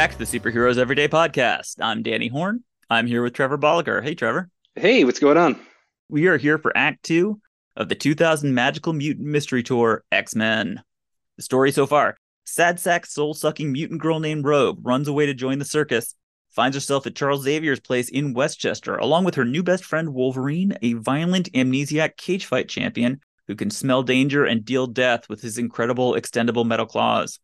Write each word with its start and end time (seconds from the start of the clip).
Back 0.00 0.12
to 0.12 0.18
the 0.18 0.24
Superheroes 0.24 0.78
Everyday 0.78 1.08
Podcast. 1.08 1.74
I'm 1.78 2.02
Danny 2.02 2.28
Horn. 2.28 2.64
I'm 2.88 3.06
here 3.06 3.22
with 3.22 3.34
Trevor 3.34 3.58
Bolliger. 3.58 4.02
Hey, 4.02 4.14
Trevor. 4.14 4.48
Hey, 4.74 5.04
what's 5.04 5.18
going 5.18 5.36
on? 5.36 5.60
We 6.08 6.26
are 6.26 6.38
here 6.38 6.56
for 6.56 6.74
Act 6.74 7.02
Two 7.02 7.42
of 7.76 7.90
the 7.90 7.94
2000 7.94 8.54
Magical 8.54 8.94
Mutant 8.94 9.26
Mystery 9.26 9.62
Tour 9.62 10.02
X 10.10 10.34
Men. 10.34 10.82
The 11.36 11.42
story 11.42 11.70
so 11.70 11.86
far 11.86 12.16
sad 12.46 12.80
sack, 12.80 13.04
soul 13.04 13.34
sucking 13.34 13.70
mutant 13.70 14.00
girl 14.00 14.20
named 14.20 14.46
Rogue 14.46 14.78
runs 14.80 15.06
away 15.06 15.26
to 15.26 15.34
join 15.34 15.58
the 15.58 15.66
circus, 15.66 16.14
finds 16.48 16.74
herself 16.74 17.06
at 17.06 17.14
Charles 17.14 17.44
Xavier's 17.44 17.78
place 17.78 18.08
in 18.08 18.32
Westchester, 18.32 18.96
along 18.96 19.24
with 19.24 19.34
her 19.34 19.44
new 19.44 19.62
best 19.62 19.84
friend 19.84 20.14
Wolverine, 20.14 20.78
a 20.80 20.94
violent 20.94 21.52
amnesiac 21.52 22.16
cage 22.16 22.46
fight 22.46 22.70
champion 22.70 23.20
who 23.48 23.54
can 23.54 23.68
smell 23.68 24.02
danger 24.02 24.46
and 24.46 24.64
deal 24.64 24.86
death 24.86 25.28
with 25.28 25.42
his 25.42 25.58
incredible 25.58 26.14
extendable 26.14 26.64
metal 26.64 26.86
claws. 26.86 27.38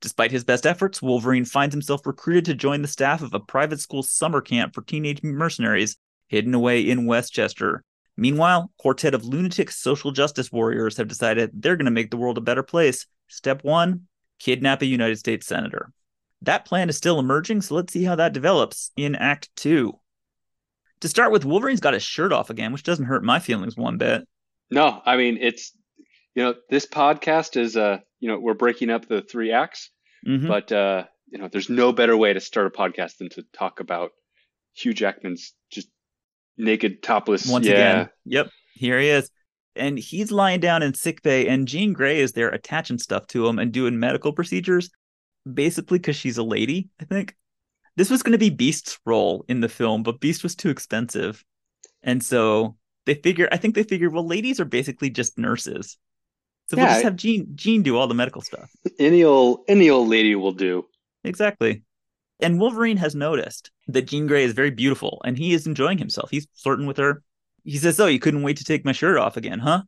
Despite 0.00 0.30
his 0.30 0.44
best 0.44 0.66
efforts, 0.66 1.02
Wolverine 1.02 1.44
finds 1.44 1.74
himself 1.74 2.06
recruited 2.06 2.46
to 2.46 2.54
join 2.54 2.82
the 2.82 2.88
staff 2.88 3.22
of 3.22 3.34
a 3.34 3.40
private 3.40 3.80
school 3.80 4.02
summer 4.02 4.40
camp 4.40 4.74
for 4.74 4.82
teenage 4.82 5.22
mercenaries 5.22 5.96
hidden 6.28 6.54
away 6.54 6.80
in 6.80 7.06
Westchester. 7.06 7.84
Meanwhile, 8.16 8.70
quartet 8.78 9.14
of 9.14 9.24
lunatic 9.24 9.70
social 9.70 10.10
justice 10.10 10.50
warriors 10.50 10.96
have 10.96 11.08
decided 11.08 11.50
they're 11.54 11.76
going 11.76 11.84
to 11.86 11.90
make 11.90 12.10
the 12.10 12.16
world 12.16 12.38
a 12.38 12.42
better 12.42 12.62
place. 12.62 13.06
Step 13.28 13.62
1, 13.64 14.06
kidnap 14.38 14.82
a 14.82 14.86
United 14.86 15.18
States 15.18 15.46
senator. 15.46 15.92
That 16.42 16.64
plan 16.64 16.88
is 16.88 16.96
still 16.96 17.18
emerging, 17.18 17.62
so 17.62 17.74
let's 17.74 17.92
see 17.92 18.04
how 18.04 18.14
that 18.16 18.32
develops 18.32 18.92
in 18.96 19.14
Act 19.14 19.50
2. 19.56 19.92
To 21.00 21.08
start 21.08 21.32
with, 21.32 21.44
Wolverine's 21.44 21.80
got 21.80 21.94
his 21.94 22.02
shirt 22.02 22.32
off 22.32 22.50
again, 22.50 22.72
which 22.72 22.82
doesn't 22.82 23.06
hurt 23.06 23.24
my 23.24 23.38
feelings 23.38 23.76
one 23.76 23.98
bit. 23.98 24.26
No, 24.70 25.02
I 25.04 25.16
mean 25.16 25.38
it's 25.40 25.72
you 26.34 26.42
know 26.42 26.54
this 26.68 26.86
podcast 26.86 27.56
is 27.56 27.76
uh 27.76 27.98
you 28.20 28.28
know 28.28 28.38
we're 28.38 28.54
breaking 28.54 28.90
up 28.90 29.06
the 29.06 29.22
three 29.22 29.52
acts, 29.52 29.90
Mhm. 30.26 30.46
but 30.46 30.70
uh 30.72 31.04
you 31.28 31.38
know 31.38 31.48
there's 31.48 31.68
no 31.70 31.92
better 31.92 32.16
way 32.16 32.32
to 32.32 32.40
start 32.40 32.66
a 32.66 32.70
podcast 32.70 33.18
than 33.18 33.28
to 33.30 33.44
talk 33.52 33.80
about 33.80 34.10
Hugh 34.74 34.94
Jackman's 34.94 35.54
just 35.70 35.88
naked 36.56 37.02
topless. 37.02 37.46
Once 37.46 37.66
yeah. 37.66 37.72
again, 37.72 38.08
yep, 38.24 38.50
here 38.74 39.00
he 39.00 39.08
is. 39.08 39.30
And 39.76 39.98
he's 39.98 40.32
lying 40.32 40.60
down 40.60 40.82
in 40.82 40.94
sick 40.94 41.22
bay, 41.22 41.46
and 41.46 41.66
Jean 41.66 41.92
Grey 41.92 42.20
is 42.20 42.32
there 42.32 42.48
attaching 42.50 42.98
stuff 42.98 43.26
to 43.28 43.46
him 43.46 43.58
and 43.58 43.72
doing 43.72 43.98
medical 43.98 44.32
procedures, 44.32 44.90
basically 45.50 45.98
because 45.98 46.16
she's 46.16 46.38
a 46.38 46.42
lady, 46.42 46.88
I 47.00 47.04
think. 47.04 47.36
This 47.96 48.10
was 48.10 48.22
going 48.22 48.32
to 48.32 48.38
be 48.38 48.50
Beast's 48.50 48.98
role 49.06 49.44
in 49.48 49.60
the 49.60 49.68
film, 49.68 50.02
but 50.02 50.20
Beast 50.20 50.42
was 50.42 50.54
too 50.56 50.70
expensive. 50.70 51.44
And 52.02 52.22
so 52.22 52.76
they 53.06 53.14
figure, 53.14 53.48
I 53.52 53.58
think 53.58 53.74
they 53.74 53.82
figured, 53.82 54.12
well, 54.12 54.26
ladies 54.26 54.58
are 54.58 54.64
basically 54.64 55.10
just 55.10 55.38
nurses. 55.38 55.96
So 56.70 56.76
we'll 56.76 56.86
just 56.86 57.02
have 57.02 57.16
Jean, 57.16 57.48
Jean 57.56 57.82
do 57.82 57.96
all 57.96 58.06
the 58.06 58.14
medical 58.14 58.42
stuff. 58.42 58.70
Any 59.00 59.24
old 59.24 59.64
any 59.66 59.90
old 59.90 60.08
lady 60.08 60.36
will 60.36 60.52
do. 60.52 60.86
Exactly. 61.24 61.82
And 62.38 62.60
Wolverine 62.60 62.96
has 62.96 63.16
noticed 63.16 63.72
that 63.88 64.06
Jean 64.06 64.28
Grey 64.28 64.44
is 64.44 64.52
very 64.52 64.70
beautiful 64.70 65.20
and 65.24 65.36
he 65.36 65.52
is 65.52 65.66
enjoying 65.66 65.98
himself. 65.98 66.30
He's 66.30 66.46
flirting 66.54 66.86
with 66.86 66.96
her. 66.98 67.24
He 67.64 67.76
says, 67.76 67.98
Oh, 67.98 68.06
you 68.06 68.20
couldn't 68.20 68.44
wait 68.44 68.58
to 68.58 68.64
take 68.64 68.84
my 68.84 68.92
shirt 68.92 69.18
off 69.18 69.36
again, 69.36 69.58
huh? 69.58 69.82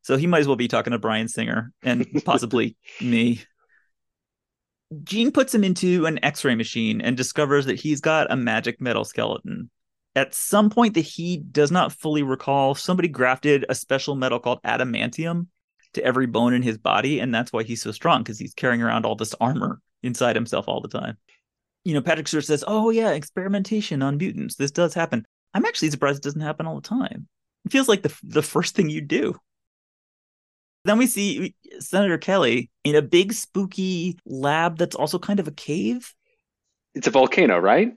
So 0.00 0.16
he 0.16 0.26
might 0.26 0.38
as 0.38 0.46
well 0.46 0.56
be 0.56 0.68
talking 0.68 0.92
to 0.92 0.98
Bryan 0.98 1.28
Singer 1.28 1.70
and 1.82 2.06
possibly 2.24 2.78
me. 3.02 3.42
Jean 5.04 5.32
puts 5.32 5.54
him 5.54 5.64
into 5.64 6.06
an 6.06 6.18
x 6.24 6.46
ray 6.46 6.54
machine 6.54 7.02
and 7.02 7.14
discovers 7.14 7.66
that 7.66 7.78
he's 7.78 8.00
got 8.00 8.32
a 8.32 8.36
magic 8.36 8.80
metal 8.80 9.04
skeleton. 9.04 9.70
At 10.16 10.34
some 10.34 10.70
point 10.70 10.94
that 10.94 11.02
he 11.02 11.36
does 11.36 11.70
not 11.70 11.92
fully 11.92 12.22
recall, 12.22 12.74
somebody 12.74 13.08
grafted 13.08 13.66
a 13.68 13.74
special 13.74 14.14
metal 14.14 14.38
called 14.38 14.62
adamantium 14.62 15.48
to 15.94 16.04
every 16.04 16.26
bone 16.26 16.54
in 16.54 16.62
his 16.62 16.78
body. 16.78 17.20
And 17.20 17.34
that's 17.34 17.52
why 17.52 17.62
he's 17.62 17.82
so 17.82 17.92
strong 17.92 18.22
because 18.22 18.38
he's 18.38 18.54
carrying 18.54 18.82
around 18.82 19.04
all 19.04 19.16
this 19.16 19.34
armor 19.40 19.80
inside 20.02 20.36
himself 20.36 20.68
all 20.68 20.80
the 20.80 20.88
time. 20.88 21.16
You 21.84 21.94
know, 21.94 22.00
Patrick 22.00 22.28
Stewart 22.28 22.44
says, 22.44 22.64
"Oh 22.66 22.90
yeah, 22.90 23.10
experimentation 23.10 24.02
on 24.02 24.16
mutants. 24.16 24.54
This 24.54 24.70
does 24.70 24.94
happen." 24.94 25.26
I'm 25.54 25.64
actually 25.64 25.90
surprised 25.90 26.18
it 26.18 26.22
doesn't 26.22 26.40
happen 26.40 26.66
all 26.66 26.76
the 26.76 26.88
time. 26.88 27.28
It 27.64 27.72
feels 27.72 27.88
like 27.88 28.02
the 28.02 28.14
the 28.22 28.42
first 28.42 28.74
thing 28.74 28.88
you 28.88 29.00
do. 29.00 29.34
Then 30.84 30.98
we 30.98 31.06
see 31.06 31.54
Senator 31.78 32.18
Kelly 32.18 32.70
in 32.84 32.96
a 32.96 33.02
big 33.02 33.32
spooky 33.32 34.18
lab 34.26 34.78
that's 34.78 34.96
also 34.96 35.18
kind 35.18 35.38
of 35.38 35.46
a 35.46 35.52
cave. 35.52 36.12
It's 36.94 37.06
a 37.06 37.10
volcano, 37.10 37.58
right? 37.58 37.96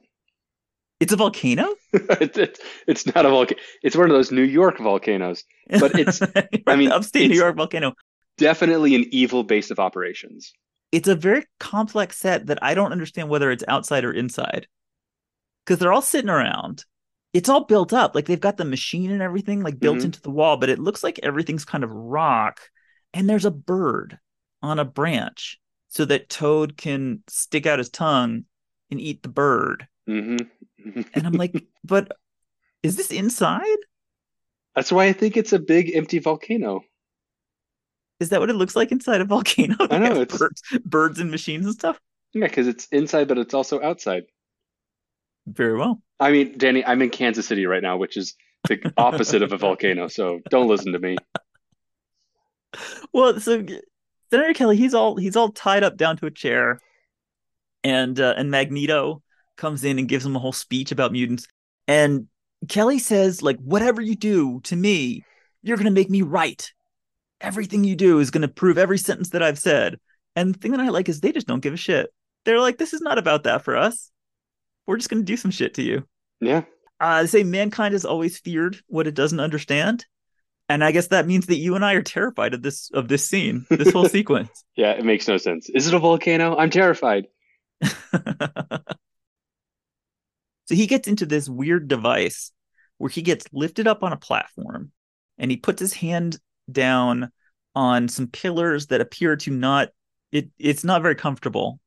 It's 1.05 1.13
a 1.13 1.17
volcano. 1.17 1.75
it's, 1.93 2.35
it's 2.35 2.59
it's 2.87 3.05
not 3.05 3.27
a 3.27 3.29
volcano. 3.29 3.61
It's 3.83 3.95
one 3.95 4.09
of 4.09 4.15
those 4.15 4.31
New 4.31 4.41
York 4.41 4.79
volcanoes. 4.79 5.43
But 5.69 5.99
it's- 5.99 6.19
I 6.67 6.75
mean, 6.75 6.91
upstate 6.91 7.29
New 7.29 7.37
York 7.37 7.55
volcano. 7.55 7.93
Definitely 8.39 8.95
an 8.95 9.05
evil 9.11 9.43
base 9.43 9.69
of 9.69 9.77
operations. 9.79 10.51
It's 10.91 11.07
a 11.07 11.13
very 11.13 11.45
complex 11.59 12.17
set 12.17 12.47
that 12.47 12.57
I 12.63 12.73
don't 12.73 12.91
understand 12.91 13.29
whether 13.29 13.51
it's 13.51 13.63
outside 13.67 14.03
or 14.03 14.11
inside. 14.11 14.65
Because 15.63 15.77
they're 15.77 15.93
all 15.93 16.01
sitting 16.01 16.29
around. 16.31 16.85
It's 17.33 17.49
all 17.49 17.65
built 17.65 17.93
up. 17.93 18.15
Like 18.15 18.25
they've 18.25 18.39
got 18.39 18.57
the 18.57 18.65
machine 18.65 19.11
and 19.11 19.21
everything 19.21 19.61
like 19.61 19.79
built 19.79 19.99
Mhm. 19.99 20.05
into 20.05 20.21
the 20.23 20.31
wall, 20.31 20.57
but 20.57 20.69
it 20.69 20.79
looks 20.79 21.03
like 21.03 21.19
everything's 21.21 21.65
kind 21.65 21.83
of 21.83 21.91
rock. 21.91 22.61
And 23.13 23.29
there's 23.29 23.45
a 23.45 23.51
bird 23.51 24.17
on 24.63 24.79
a 24.79 24.85
branch 24.85 25.59
so 25.89 26.03
that 26.05 26.29
Toad 26.29 26.77
can 26.77 27.21
stick 27.27 27.67
out 27.67 27.77
his 27.77 27.89
tongue 27.89 28.45
and 28.89 28.99
eat 28.99 29.21
the 29.21 29.29
bird. 29.29 29.87
hmm 30.07 30.37
And 31.13 31.25
I'm 31.27 31.33
like, 31.33 31.65
but 31.83 32.11
is 32.83 32.95
this 32.95 33.11
inside? 33.11 33.77
That's 34.75 34.91
why 34.91 35.05
I 35.05 35.13
think 35.13 35.37
it's 35.37 35.53
a 35.53 35.59
big 35.59 35.95
empty 35.95 36.19
volcano. 36.19 36.81
Is 38.19 38.29
that 38.29 38.39
what 38.39 38.49
it 38.49 38.55
looks 38.55 38.75
like 38.75 38.91
inside 38.91 39.21
a 39.21 39.25
volcano? 39.25 39.75
I 39.89 39.97
know, 39.97 40.15
it's- 40.21 40.37
birds, 40.37 40.61
birds 40.85 41.19
and 41.19 41.31
machines 41.31 41.65
and 41.65 41.75
stuff. 41.75 41.99
Yeah, 42.33 42.47
because 42.47 42.67
it's 42.67 42.87
inside, 42.87 43.29
but 43.29 43.37
it's 43.37 43.53
also 43.53 43.81
outside. 43.81 44.23
Very 45.47 45.77
well. 45.77 46.01
I 46.19 46.31
mean, 46.31 46.57
Danny, 46.57 46.83
I'm 46.85 47.01
in 47.01 47.09
Kansas 47.09 47.47
City 47.47 47.65
right 47.65 47.81
now, 47.81 47.95
which 47.97 48.17
is 48.17 48.35
the 48.67 48.91
opposite 48.97 49.41
of 49.41 49.53
a 49.53 49.57
volcano. 49.57 50.09
So 50.09 50.41
don't 50.49 50.67
listen 50.67 50.91
to 50.93 50.99
me. 50.99 51.15
Well, 53.13 53.39
so 53.39 53.63
Senator 54.29 54.53
Kelly, 54.53 54.75
he's 54.75 54.93
all 54.93 55.15
he's 55.15 55.35
all 55.35 55.51
tied 55.51 55.83
up 55.83 55.95
down 55.95 56.17
to 56.17 56.25
a 56.25 56.31
chair, 56.31 56.81
and 57.83 58.19
uh, 58.19 58.33
and 58.37 58.51
Magneto 58.51 59.21
comes 59.55 59.83
in 59.83 59.99
and 59.99 60.07
gives 60.07 60.25
him 60.25 60.35
a 60.35 60.39
whole 60.39 60.53
speech 60.53 60.91
about 60.91 61.11
mutants, 61.11 61.47
and 61.87 62.27
Kelly 62.67 62.99
says 62.99 63.41
like, 63.41 63.57
whatever 63.59 64.01
you 64.01 64.15
do 64.15 64.59
to 64.61 64.75
me, 64.75 65.23
you're 65.61 65.77
gonna 65.77 65.91
make 65.91 66.09
me 66.09 66.21
right. 66.21 66.71
Everything 67.41 67.83
you 67.83 67.95
do 67.95 68.19
is 68.19 68.31
gonna 68.31 68.47
prove 68.47 68.77
every 68.77 68.97
sentence 68.97 69.29
that 69.29 69.43
I've 69.43 69.59
said. 69.59 69.99
And 70.35 70.53
the 70.53 70.59
thing 70.59 70.71
that 70.71 70.79
I 70.79 70.89
like 70.89 71.09
is 71.09 71.21
they 71.21 71.31
just 71.31 71.47
don't 71.47 71.61
give 71.61 71.73
a 71.73 71.77
shit. 71.77 72.09
They're 72.43 72.59
like, 72.59 72.77
this 72.77 72.93
is 72.93 73.01
not 73.01 73.17
about 73.17 73.43
that 73.43 73.63
for 73.63 73.75
us. 73.75 74.11
We're 74.87 74.97
just 74.97 75.09
gonna 75.09 75.23
do 75.23 75.37
some 75.37 75.51
shit 75.51 75.75
to 75.75 75.81
you. 75.81 76.07
Yeah. 76.39 76.63
Uh, 76.99 77.21
they 77.21 77.27
say 77.27 77.43
mankind 77.43 77.93
has 77.93 78.05
always 78.05 78.39
feared 78.39 78.77
what 78.87 79.07
it 79.07 79.15
doesn't 79.15 79.39
understand, 79.39 80.05
and 80.69 80.83
I 80.83 80.91
guess 80.91 81.07
that 81.07 81.27
means 81.27 81.47
that 81.47 81.57
you 81.57 81.75
and 81.75 81.83
I 81.83 81.93
are 81.93 82.01
terrified 82.01 82.53
of 82.53 82.61
this 82.61 82.89
of 82.93 83.07
this 83.07 83.27
scene, 83.27 83.65
this 83.69 83.91
whole 83.91 84.07
sequence. 84.09 84.63
Yeah, 84.75 84.91
it 84.91 85.03
makes 85.03 85.27
no 85.27 85.37
sense. 85.37 85.69
Is 85.69 85.87
it 85.87 85.93
a 85.93 85.99
volcano? 85.99 86.55
I'm 86.55 86.69
terrified. 86.69 87.27
so 90.65 90.75
he 90.75 90.87
gets 90.87 91.07
into 91.07 91.25
this 91.25 91.49
weird 91.49 91.87
device 91.87 92.51
where 92.97 93.09
he 93.09 93.21
gets 93.21 93.45
lifted 93.51 93.87
up 93.87 94.03
on 94.03 94.13
a 94.13 94.17
platform, 94.17 94.91
and 95.37 95.51
he 95.51 95.57
puts 95.57 95.79
his 95.79 95.93
hand 95.93 96.37
down 96.71 97.31
on 97.73 98.07
some 98.07 98.27
pillars 98.27 98.87
that 98.87 99.01
appear 99.01 99.35
to 99.35 99.51
not 99.51 99.89
it. 100.31 100.49
It's 100.57 100.83
not 100.83 101.01
very 101.01 101.15
comfortable, 101.15 101.79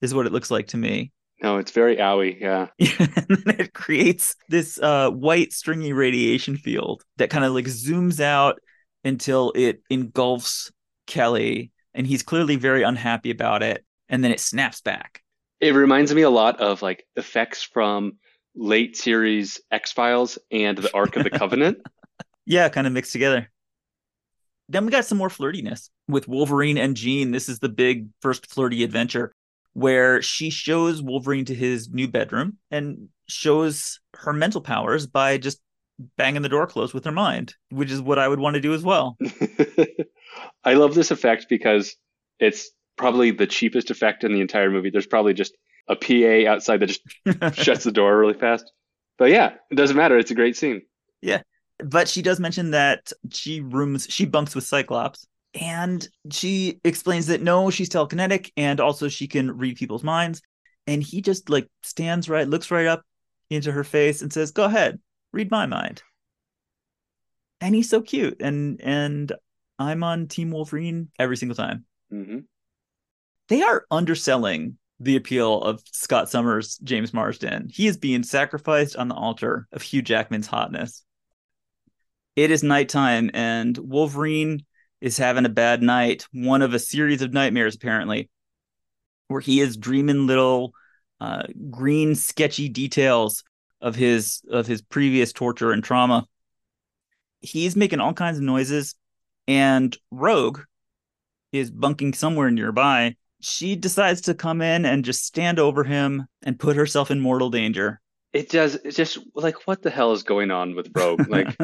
is 0.00 0.14
what 0.14 0.26
it 0.26 0.32
looks 0.32 0.50
like 0.50 0.68
to 0.68 0.76
me. 0.76 1.12
No, 1.42 1.56
it's 1.58 1.72
very 1.72 1.96
owie. 1.96 2.40
Yeah. 2.40 2.68
and 2.78 3.44
then 3.44 3.60
it 3.60 3.74
creates 3.74 4.36
this 4.48 4.78
uh, 4.80 5.10
white 5.10 5.52
stringy 5.52 5.92
radiation 5.92 6.56
field 6.56 7.02
that 7.16 7.30
kind 7.30 7.44
of 7.44 7.52
like 7.52 7.64
zooms 7.64 8.20
out 8.20 8.60
until 9.04 9.52
it 9.56 9.82
engulfs 9.90 10.70
Kelly, 11.08 11.72
and 11.94 12.06
he's 12.06 12.22
clearly 12.22 12.54
very 12.56 12.84
unhappy 12.84 13.30
about 13.30 13.62
it. 13.62 13.84
And 14.08 14.22
then 14.22 14.30
it 14.30 14.40
snaps 14.40 14.80
back. 14.82 15.21
It 15.62 15.74
reminds 15.74 16.12
me 16.12 16.22
a 16.22 16.30
lot 16.30 16.60
of 16.60 16.82
like 16.82 17.06
effects 17.16 17.62
from 17.62 18.18
late 18.56 18.96
series 18.96 19.60
X 19.70 19.92
Files 19.92 20.36
and 20.50 20.76
the 20.76 20.92
Ark 20.92 21.16
of 21.16 21.24
the 21.24 21.30
Covenant. 21.30 21.78
Yeah, 22.44 22.68
kind 22.70 22.88
of 22.88 22.92
mixed 22.92 23.12
together. 23.12 23.52
Then 24.68 24.84
we 24.84 24.90
got 24.90 25.04
some 25.04 25.16
more 25.16 25.28
flirtiness 25.28 25.90
with 26.08 26.26
Wolverine 26.26 26.76
and 26.76 26.96
Jean. 26.96 27.30
This 27.30 27.48
is 27.48 27.60
the 27.60 27.68
big 27.68 28.08
first 28.20 28.50
flirty 28.50 28.82
adventure 28.82 29.32
where 29.74 30.20
she 30.22 30.50
shows 30.50 31.00
Wolverine 31.00 31.44
to 31.44 31.54
his 31.54 31.88
new 31.90 32.08
bedroom 32.08 32.58
and 32.72 33.10
shows 33.28 34.00
her 34.14 34.32
mental 34.32 34.60
powers 34.60 35.06
by 35.06 35.38
just 35.38 35.60
banging 36.16 36.42
the 36.42 36.48
door 36.48 36.66
closed 36.66 36.94
with 36.94 37.04
her 37.04 37.12
mind, 37.12 37.54
which 37.70 37.92
is 37.92 38.02
what 38.02 38.18
I 38.18 38.26
would 38.26 38.40
want 38.40 38.54
to 38.54 38.60
do 38.60 38.74
as 38.74 38.82
well. 38.82 39.16
I 40.64 40.74
love 40.74 40.96
this 40.96 41.12
effect 41.12 41.46
because 41.48 41.94
it's 42.40 42.72
probably 42.96 43.30
the 43.30 43.46
cheapest 43.46 43.90
effect 43.90 44.24
in 44.24 44.32
the 44.32 44.40
entire 44.40 44.70
movie. 44.70 44.90
There's 44.90 45.06
probably 45.06 45.34
just 45.34 45.54
a 45.88 45.96
PA 45.96 46.50
outside 46.50 46.80
that 46.80 46.86
just 46.86 47.02
shuts 47.64 47.84
the 47.84 47.92
door 47.92 48.16
really 48.18 48.34
fast. 48.34 48.70
But 49.18 49.30
yeah, 49.30 49.54
it 49.70 49.74
doesn't 49.74 49.96
matter. 49.96 50.18
It's 50.18 50.30
a 50.30 50.36
great 50.36 50.56
scene. 50.56 50.82
Yeah. 51.20 51.42
But 51.78 52.08
she 52.08 52.22
does 52.22 52.38
mention 52.38 52.70
that 52.72 53.12
she 53.30 53.60
rooms 53.60 54.06
she 54.08 54.24
bunks 54.24 54.54
with 54.54 54.64
Cyclops 54.64 55.26
and 55.54 56.06
she 56.30 56.80
explains 56.84 57.26
that 57.26 57.42
no 57.42 57.70
she's 57.70 57.88
telekinetic 57.88 58.52
and 58.56 58.80
also 58.80 59.08
she 59.08 59.26
can 59.26 59.56
read 59.58 59.76
people's 59.76 60.04
minds 60.04 60.40
and 60.86 61.02
he 61.02 61.20
just 61.20 61.50
like 61.50 61.68
stands 61.82 62.28
right, 62.28 62.48
looks 62.48 62.70
right 62.70 62.86
up 62.86 63.02
into 63.50 63.72
her 63.72 63.84
face 63.84 64.22
and 64.22 64.32
says, 64.32 64.50
"Go 64.50 64.64
ahead, 64.64 64.98
read 65.32 65.50
my 65.50 65.66
mind." 65.66 66.02
And 67.60 67.74
he's 67.74 67.88
so 67.88 68.02
cute, 68.02 68.40
and 68.40 68.80
and 68.82 69.32
I'm 69.78 70.02
on 70.02 70.26
Team 70.28 70.50
Wolverine 70.50 71.10
every 71.18 71.36
single 71.36 71.54
time. 71.54 71.84
hmm 72.10 72.40
They 73.52 73.60
are 73.60 73.84
underselling 73.90 74.78
the 74.98 75.16
appeal 75.16 75.60
of 75.60 75.82
Scott 75.84 76.30
Summers, 76.30 76.78
James 76.78 77.12
Marsden. 77.12 77.68
He 77.70 77.86
is 77.86 77.98
being 77.98 78.22
sacrificed 78.22 78.96
on 78.96 79.08
the 79.08 79.14
altar 79.14 79.68
of 79.72 79.82
Hugh 79.82 80.00
Jackman's 80.00 80.46
hotness. 80.46 81.04
It 82.34 82.50
is 82.50 82.62
nighttime, 82.62 83.30
and 83.34 83.76
Wolverine 83.76 84.64
is 85.02 85.18
having 85.18 85.44
a 85.44 85.50
bad 85.50 85.82
night, 85.82 86.26
one 86.32 86.62
of 86.62 86.72
a 86.72 86.78
series 86.78 87.20
of 87.20 87.34
nightmares, 87.34 87.74
apparently, 87.74 88.30
where 89.28 89.42
he 89.42 89.60
is 89.60 89.76
dreaming 89.76 90.26
little 90.26 90.72
uh, 91.20 91.42
green, 91.70 92.14
sketchy 92.14 92.70
details 92.70 93.44
of 93.82 93.94
his 93.96 94.40
of 94.50 94.66
his 94.66 94.80
previous 94.80 95.30
torture 95.30 95.72
and 95.72 95.84
trauma. 95.84 96.26
He's 97.42 97.76
making 97.76 98.00
all 98.00 98.14
kinds 98.14 98.38
of 98.38 98.44
noises, 98.44 98.94
and 99.46 99.94
Rogue 100.10 100.60
is 101.52 101.70
bunking 101.70 102.14
somewhere 102.14 102.50
nearby. 102.50 103.16
She 103.42 103.76
decides 103.76 104.22
to 104.22 104.34
come 104.34 104.62
in 104.62 104.86
and 104.86 105.04
just 105.04 105.24
stand 105.26 105.58
over 105.58 105.84
him 105.84 106.28
and 106.42 106.58
put 106.58 106.76
herself 106.76 107.10
in 107.10 107.20
mortal 107.20 107.50
danger. 107.50 108.00
It 108.32 108.48
does. 108.48 108.76
It's 108.76 108.96
just 108.96 109.18
like 109.34 109.66
what 109.66 109.82
the 109.82 109.90
hell 109.90 110.12
is 110.12 110.22
going 110.22 110.50
on 110.50 110.74
with 110.74 110.90
Rogue? 110.94 111.26
Like 111.28 111.56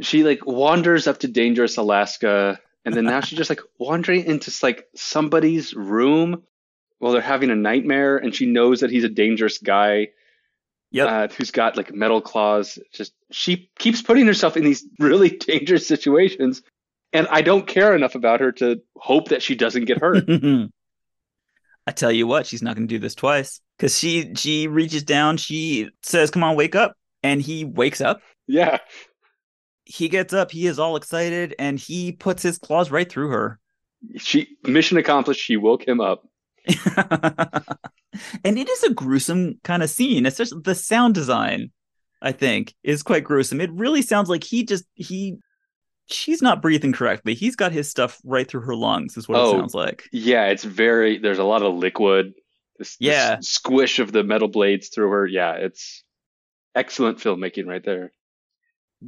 she 0.00 0.24
like 0.24 0.44
wanders 0.44 1.06
up 1.06 1.20
to 1.20 1.28
dangerous 1.28 1.76
Alaska, 1.76 2.58
and 2.84 2.94
then 2.94 3.04
now 3.04 3.20
she's 3.20 3.38
just 3.38 3.48
like 3.48 3.62
wandering 3.78 4.24
into 4.24 4.52
like 4.62 4.86
somebody's 4.94 5.72
room 5.72 6.42
while 6.98 7.12
they're 7.12 7.22
having 7.22 7.50
a 7.50 7.56
nightmare, 7.56 8.16
and 8.16 8.34
she 8.34 8.46
knows 8.46 8.80
that 8.80 8.90
he's 8.90 9.04
a 9.04 9.08
dangerous 9.08 9.58
guy. 9.58 10.08
Yep. 10.90 11.08
Uh, 11.08 11.34
who's 11.34 11.50
got 11.50 11.76
like 11.76 11.94
metal 11.94 12.20
claws? 12.20 12.78
Just 12.92 13.14
she 13.30 13.70
keeps 13.78 14.02
putting 14.02 14.26
herself 14.26 14.56
in 14.56 14.64
these 14.64 14.84
really 14.98 15.30
dangerous 15.46 15.86
situations, 15.86 16.62
and 17.12 17.26
I 17.28 17.40
don't 17.40 17.66
care 17.66 17.94
enough 17.94 18.14
about 18.14 18.40
her 18.40 18.52
to 18.52 18.82
hope 18.96 19.28
that 19.28 19.42
she 19.42 19.54
doesn't 19.54 19.86
get 19.86 19.98
hurt. 19.98 20.28
I 21.86 21.92
tell 21.92 22.10
you 22.12 22.26
what, 22.26 22.46
she's 22.46 22.62
not 22.62 22.76
going 22.76 22.88
to 22.88 22.94
do 22.94 22.98
this 22.98 23.14
twice 23.14 23.60
because 23.76 23.98
she 23.98 24.34
she 24.34 24.68
reaches 24.68 25.02
down, 25.02 25.36
she 25.36 25.90
says, 26.02 26.30
"Come 26.30 26.42
on, 26.44 26.56
wake 26.56 26.74
up," 26.74 26.96
and 27.22 27.42
he 27.42 27.64
wakes 27.64 28.00
up. 28.00 28.20
yeah, 28.46 28.78
He 29.84 30.08
gets 30.08 30.32
up, 30.32 30.50
he 30.50 30.66
is 30.66 30.78
all 30.78 30.96
excited, 30.96 31.54
and 31.58 31.78
he 31.78 32.12
puts 32.12 32.42
his 32.42 32.58
claws 32.58 32.90
right 32.90 33.10
through 33.10 33.28
her. 33.28 33.60
she 34.16 34.48
mission 34.62 34.96
accomplished. 34.96 35.40
She 35.40 35.56
woke 35.56 35.86
him 35.86 36.00
up. 36.00 36.24
and 38.44 38.58
it 38.58 38.68
is 38.68 38.82
a 38.84 38.94
gruesome 38.94 39.60
kind 39.64 39.82
of 39.82 39.90
scene. 39.90 40.24
Especially 40.26 40.60
the 40.64 40.74
sound 40.74 41.14
design, 41.14 41.70
I 42.22 42.32
think, 42.32 42.74
is 42.82 43.02
quite 43.02 43.24
gruesome. 43.24 43.60
It 43.60 43.72
really 43.72 44.00
sounds 44.02 44.28
like 44.28 44.44
he 44.44 44.64
just 44.64 44.84
he 44.94 45.36
she's 46.06 46.42
not 46.42 46.60
breathing 46.62 46.92
correctly. 46.92 47.34
He's 47.34 47.56
got 47.56 47.72
his 47.72 47.90
stuff 47.90 48.20
right 48.24 48.46
through 48.48 48.62
her 48.62 48.74
lungs, 48.76 49.16
is 49.16 49.28
what 49.28 49.38
Oh. 49.40 49.50
it 49.56 49.58
sounds 49.60 49.74
like. 49.74 50.04
Yeah, 50.12 50.46
it's 50.46 50.64
very. 50.64 51.18
There's 51.18 51.38
a 51.38 51.44
lot 51.44 51.62
of 51.62 51.74
liquid. 51.74 52.34
This, 52.78 52.96
this 52.96 53.06
Yeah. 53.08 53.36
squish 53.40 53.98
of 53.98 54.12
the 54.12 54.24
metal 54.24 54.48
blades 54.48 54.88
through 54.88 55.10
her. 55.10 55.26
Yeah, 55.26 55.52
it's 55.52 56.02
excellent 56.74 57.18
filmmaking 57.18 57.66
right 57.66 57.84
there. 57.84 58.12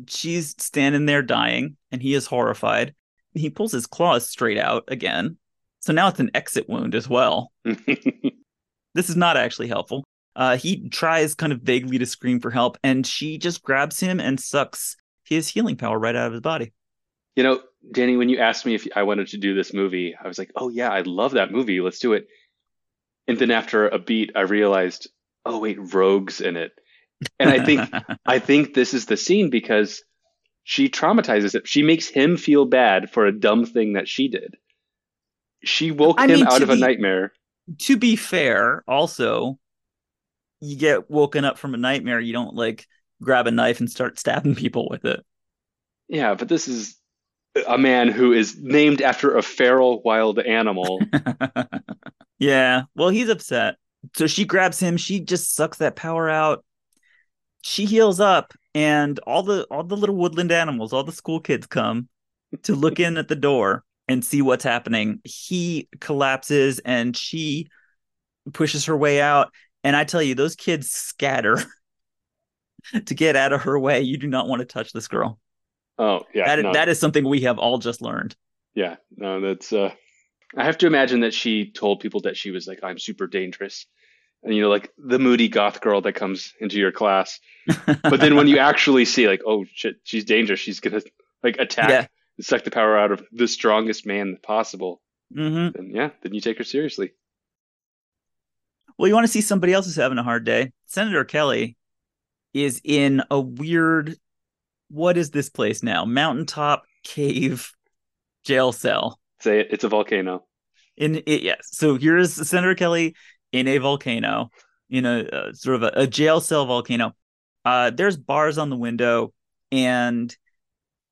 She's 0.08 0.54
standing 0.58 1.06
there 1.06 1.22
dying, 1.22 1.76
and 1.90 2.02
he 2.02 2.14
is 2.14 2.26
horrified. 2.26 2.94
He 3.34 3.50
pulls 3.50 3.72
his 3.72 3.87
claws 3.87 4.28
straight 4.28 4.58
out 4.58 4.84
again. 4.88 5.38
So 5.81 5.93
now 5.93 6.08
it's 6.08 6.20
an 6.20 6.31
exit 6.34 6.69
wound 6.69 6.94
as 6.94 7.08
well. 7.08 7.52
This 8.94 9.10
is 9.10 9.16
not 9.16 9.37
actually 9.37 9.69
helpful. 9.69 10.04
Uh, 10.34 10.56
he 10.56 10.88
tries 10.88 11.34
kind 11.34 11.52
of 11.52 11.60
vaguely 11.60 11.98
to 11.98 12.06
scream 12.06 12.40
for 12.40 12.50
help, 12.50 12.78
and 12.82 13.06
she 13.06 13.37
just 13.37 13.62
grabs 13.62 14.00
him 14.00 14.20
and 14.20 14.40
sucks 14.40 14.96
his 15.22 15.48
healing 15.48 15.76
power 15.76 15.98
right 15.98 16.16
out 16.16 16.28
of 16.28 16.32
his 16.32 16.40
body. 16.40 16.72
You 17.37 17.43
know, 17.44 17.62
Danny, 17.93 18.17
when 18.17 18.29
you 18.29 18.38
asked 18.38 18.67
me 18.67 18.75
if 18.75 18.87
I 18.97 19.05
wanted 19.05 19.29
to 19.29 19.38
do 19.38 19.55
this 19.55 19.75
movie, 19.75 20.17
I 20.21 20.29
was 20.29 20.38
like, 20.38 20.53
"Oh 20.56 20.69
yeah, 20.71 20.91
I 20.91 21.03
love 21.03 21.33
that 21.33 21.53
movie. 21.53 21.81
Let's 21.81 22.00
do 22.00 22.15
it." 22.15 22.29
And 23.29 23.38
then 23.38 23.53
after 23.53 23.88
a 23.88 24.00
beat, 24.00 24.33
I 24.35 24.41
realized, 24.41 25.09
"Oh 25.44 25.61
wait, 25.61 25.79
Rogue's 25.94 26.41
in 26.41 26.56
it." 26.56 26.73
And 27.38 27.50
I 27.50 27.61
think 27.61 27.91
I 28.27 28.38
think 28.41 28.75
this 28.75 28.94
is 28.94 29.06
the 29.06 29.17
scene 29.19 29.50
because 29.50 30.05
she 30.65 30.88
traumatizes 30.91 31.55
him. 31.55 31.62
She 31.67 31.83
makes 31.83 32.09
him 32.09 32.37
feel 32.38 32.67
bad 32.67 33.11
for 33.12 33.27
a 33.27 33.39
dumb 33.39 33.67
thing 33.67 33.94
that 33.94 34.09
she 34.09 34.29
did. 34.29 34.56
She 35.65 35.91
woke 35.91 36.23
I 36.23 36.27
him 36.27 36.31
mean, 36.32 36.47
out 36.47 36.62
to 36.62 36.62
of 36.62 36.71
a 36.71 36.77
nightmare. 36.77 37.35
to 37.79 37.97
be 37.97 38.17
fair, 38.17 38.85
also, 38.89 39.59
you 40.61 40.77
get 40.77 41.11
woken 41.11 41.44
up 41.44 41.59
from 41.59 41.75
a 41.75 41.79
nightmare, 41.79 42.21
you 42.21 42.32
don't 42.32 42.55
like 42.55 42.87
grab 43.23 43.47
a 43.47 43.50
knife 43.50 43.81
and 43.81 43.91
start 43.91 44.19
stabbing 44.19 44.55
people 44.56 44.89
with 44.91 45.05
it. 45.05 45.25
Yeah, 46.09 46.35
but 46.35 46.49
this 46.49 46.69
is 46.69 46.97
a 47.67 47.79
man 47.79 48.08
who 48.08 48.32
is 48.32 48.58
named 48.58 49.00
after 49.00 49.37
a 49.37 49.43
feral 49.43 50.03
wild 50.03 50.38
animal. 50.38 51.00
yeah, 52.38 52.82
well, 52.94 53.08
he's 53.08 53.29
upset. 53.29 53.76
So 54.14 54.26
she 54.26 54.44
grabs 54.44 54.79
him, 54.79 54.97
she 54.97 55.20
just 55.20 55.55
sucks 55.55 55.79
that 55.79 55.97
power 55.97 56.29
out. 56.29 56.64
She 57.62 57.85
heals 57.85 58.20
up, 58.20 58.53
and 58.75 59.19
all 59.20 59.43
the 59.43 59.64
all 59.70 59.82
the 59.82 59.97
little 59.97 60.17
woodland 60.17 60.53
animals, 60.53 60.93
all 60.93 61.03
the 61.03 61.12
school 61.12 61.41
kids 61.41 61.67
come 61.67 62.08
to 62.62 62.75
look 62.75 63.00
in 63.00 63.17
at 63.17 63.29
the 63.29 63.37
door 63.37 63.85
and 64.08 64.25
see 64.25 64.43
what's 64.43 64.64
happening. 64.64 65.20
He 65.25 65.88
collapses 66.00 66.79
and 66.81 67.17
she 67.17 67.69
pushes 68.53 68.85
her 68.85 68.97
way 68.97 69.20
out. 69.20 69.53
And 69.82 69.97
I 69.97 70.05
tell 70.05 70.23
you, 70.23 70.35
those 70.35 70.56
kids 70.56 70.91
scatter 70.91 71.62
to 73.06 73.14
get 73.14 73.37
out 73.37 73.53
of 73.53 73.62
her 73.62 73.79
way. 73.79 74.03
You 74.03 74.17
do 74.17 74.29
not 74.29 74.49
want 74.49 74.61
to 74.61 74.67
touch 74.67 74.93
this 74.93 75.08
girl. 75.08 75.38
Oh, 75.98 76.20
yeah. 76.34 76.56
That 76.56 76.62
no. 76.62 76.72
that 76.72 76.88
is 76.88 76.98
something 77.00 77.26
we 77.26 77.40
have 77.43 77.58
all 77.58 77.78
just 77.78 78.02
learned. 78.02 78.36
Yeah, 78.74 78.96
no, 79.17 79.41
that's. 79.41 79.72
uh 79.72 79.93
I 80.56 80.65
have 80.65 80.79
to 80.79 80.86
imagine 80.86 81.20
that 81.20 81.34
she 81.34 81.70
told 81.70 82.00
people 82.00 82.20
that 82.22 82.36
she 82.36 82.50
was 82.50 82.67
like, 82.67 82.81
"I'm 82.82 82.98
super 82.98 83.26
dangerous," 83.26 83.86
and 84.43 84.55
you 84.55 84.62
know, 84.62 84.69
like 84.69 84.93
the 84.98 85.19
moody 85.19 85.48
goth 85.48 85.81
girl 85.81 86.00
that 86.03 86.12
comes 86.15 86.53
into 86.60 86.76
your 86.79 86.93
class. 86.93 87.41
But 87.86 88.20
then 88.20 88.36
when 88.36 88.46
you 88.46 88.58
actually 88.70 89.05
see, 89.06 89.26
like, 89.26 89.43
oh 89.46 89.65
shit, 89.74 89.96
she's 90.05 90.24
dangerous. 90.24 90.60
She's 90.60 90.81
gonna 90.81 91.03
like 91.43 91.56
attack, 91.58 91.88
Yeah. 91.91 92.06
and 92.38 92.44
suck 92.46 92.65
the 92.65 92.70
power 92.70 92.96
out 92.96 93.10
of 93.12 93.24
the 93.32 93.48
strongest 93.48 94.06
man 94.06 94.38
possible. 94.43 95.00
hmm 95.34 95.69
Then 95.74 95.91
yeah, 95.93 96.10
then 96.22 96.32
you 96.34 96.41
take 96.41 96.58
her 96.58 96.65
seriously. 96.65 97.12
Well, 98.98 99.08
you 99.08 99.15
want 99.15 99.26
to 99.26 99.32
see 99.32 99.41
somebody 99.43 99.72
else 99.72 99.86
who's 99.86 99.96
having 99.96 100.19
a 100.19 100.22
hard 100.22 100.44
day? 100.44 100.72
Senator 100.86 101.24
Kelly 101.24 101.76
is 102.55 102.81
in 102.84 103.22
a 103.31 103.41
weird. 103.41 104.17
What 104.88 105.16
is 105.16 105.31
this 105.31 105.48
place 105.48 105.82
now? 105.82 106.05
Mountaintop 106.05 106.84
cave 107.02 107.70
jail 108.44 108.72
cell. 108.72 109.19
Say 109.40 109.60
it. 109.60 109.69
It's 109.70 109.84
a 109.84 109.88
volcano. 109.88 110.44
In 110.96 111.16
it, 111.26 111.43
yes. 111.43 111.58
So 111.72 111.96
here's 111.96 112.32
Senator 112.48 112.74
Kelly 112.74 113.14
in 113.52 113.69
a 113.69 113.78
volcano, 113.78 114.50
in 114.88 115.05
a 115.05 115.24
uh, 115.24 115.52
sort 115.52 115.76
of 115.76 115.82
a, 115.82 115.93
a 116.02 116.06
jail 116.06 116.40
cell 116.40 116.64
volcano. 116.66 117.14
Uh, 117.64 117.90
there's 117.90 118.16
bars 118.16 118.58
on 118.58 118.70
the 118.70 118.76
window, 118.76 119.32
and 119.72 120.34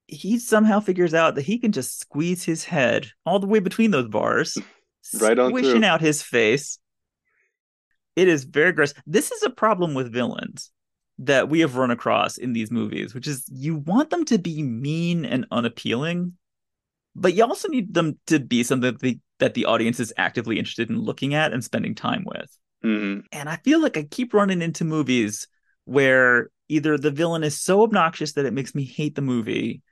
he 0.06 0.38
somehow 0.38 0.80
figures 0.80 1.12
out 1.14 1.34
that 1.34 1.42
he 1.42 1.58
can 1.58 1.72
just 1.72 1.98
squeeze 2.00 2.44
his 2.44 2.64
head 2.64 3.08
all 3.26 3.38
the 3.40 3.46
way 3.46 3.58
between 3.58 3.90
those 3.90 4.08
bars, 4.08 4.56
Right 5.20 5.38
on 5.38 5.50
squishing 5.50 5.72
through. 5.72 5.84
out 5.84 6.00
his 6.00 6.22
face. 6.22 6.78
It 8.16 8.28
is 8.28 8.44
very 8.44 8.72
gross. 8.72 8.94
This 9.06 9.32
is 9.32 9.42
a 9.42 9.50
problem 9.50 9.94
with 9.94 10.12
villains 10.12 10.70
that 11.18 11.49
we 11.49 11.61
have 11.61 11.76
run 11.76 11.90
across 11.90 12.37
in 12.37 12.52
these 12.52 12.71
movies, 12.71 13.14
which 13.14 13.28
is 13.28 13.44
you 13.52 13.76
want 13.76 14.11
them 14.11 14.25
to 14.26 14.38
be 14.38 14.62
mean 14.62 15.25
and 15.25 15.47
unappealing, 15.50 16.35
but 17.14 17.35
you 17.35 17.44
also 17.44 17.68
need 17.68 17.94
them 17.94 18.18
to 18.26 18.40
be 18.40 18.62
something 18.62 18.92
that 18.92 19.00
the, 19.00 19.18
that 19.38 19.54
the 19.54 19.66
audience 19.66 20.00
is 20.00 20.12
actively 20.16 20.59
interested 20.59 20.90
in 20.90 20.99
looking 20.99 21.35
at 21.35 21.52
and 21.52 21.62
spending 21.62 21.94
time 21.94 22.25
with. 22.26 22.59
hmm 22.83 23.21
And 23.33 23.49
I 23.49 23.56
feel 23.56 23.80
like 23.80 23.97
I 23.97 24.02
keep 24.02 24.35
running 24.35 24.62
into 24.62 24.85
movies 24.85 25.47
where 25.85 26.50
either 26.68 26.99
the 26.99 27.11
villain 27.11 27.44
is 27.44 27.61
so 27.61 27.83
obnoxious 27.83 28.33
that 28.33 28.47
it 28.47 28.52
makes 28.52 28.75
me 28.75 28.85
hate 28.85 29.14
the 29.14 29.23
movie 29.23 29.83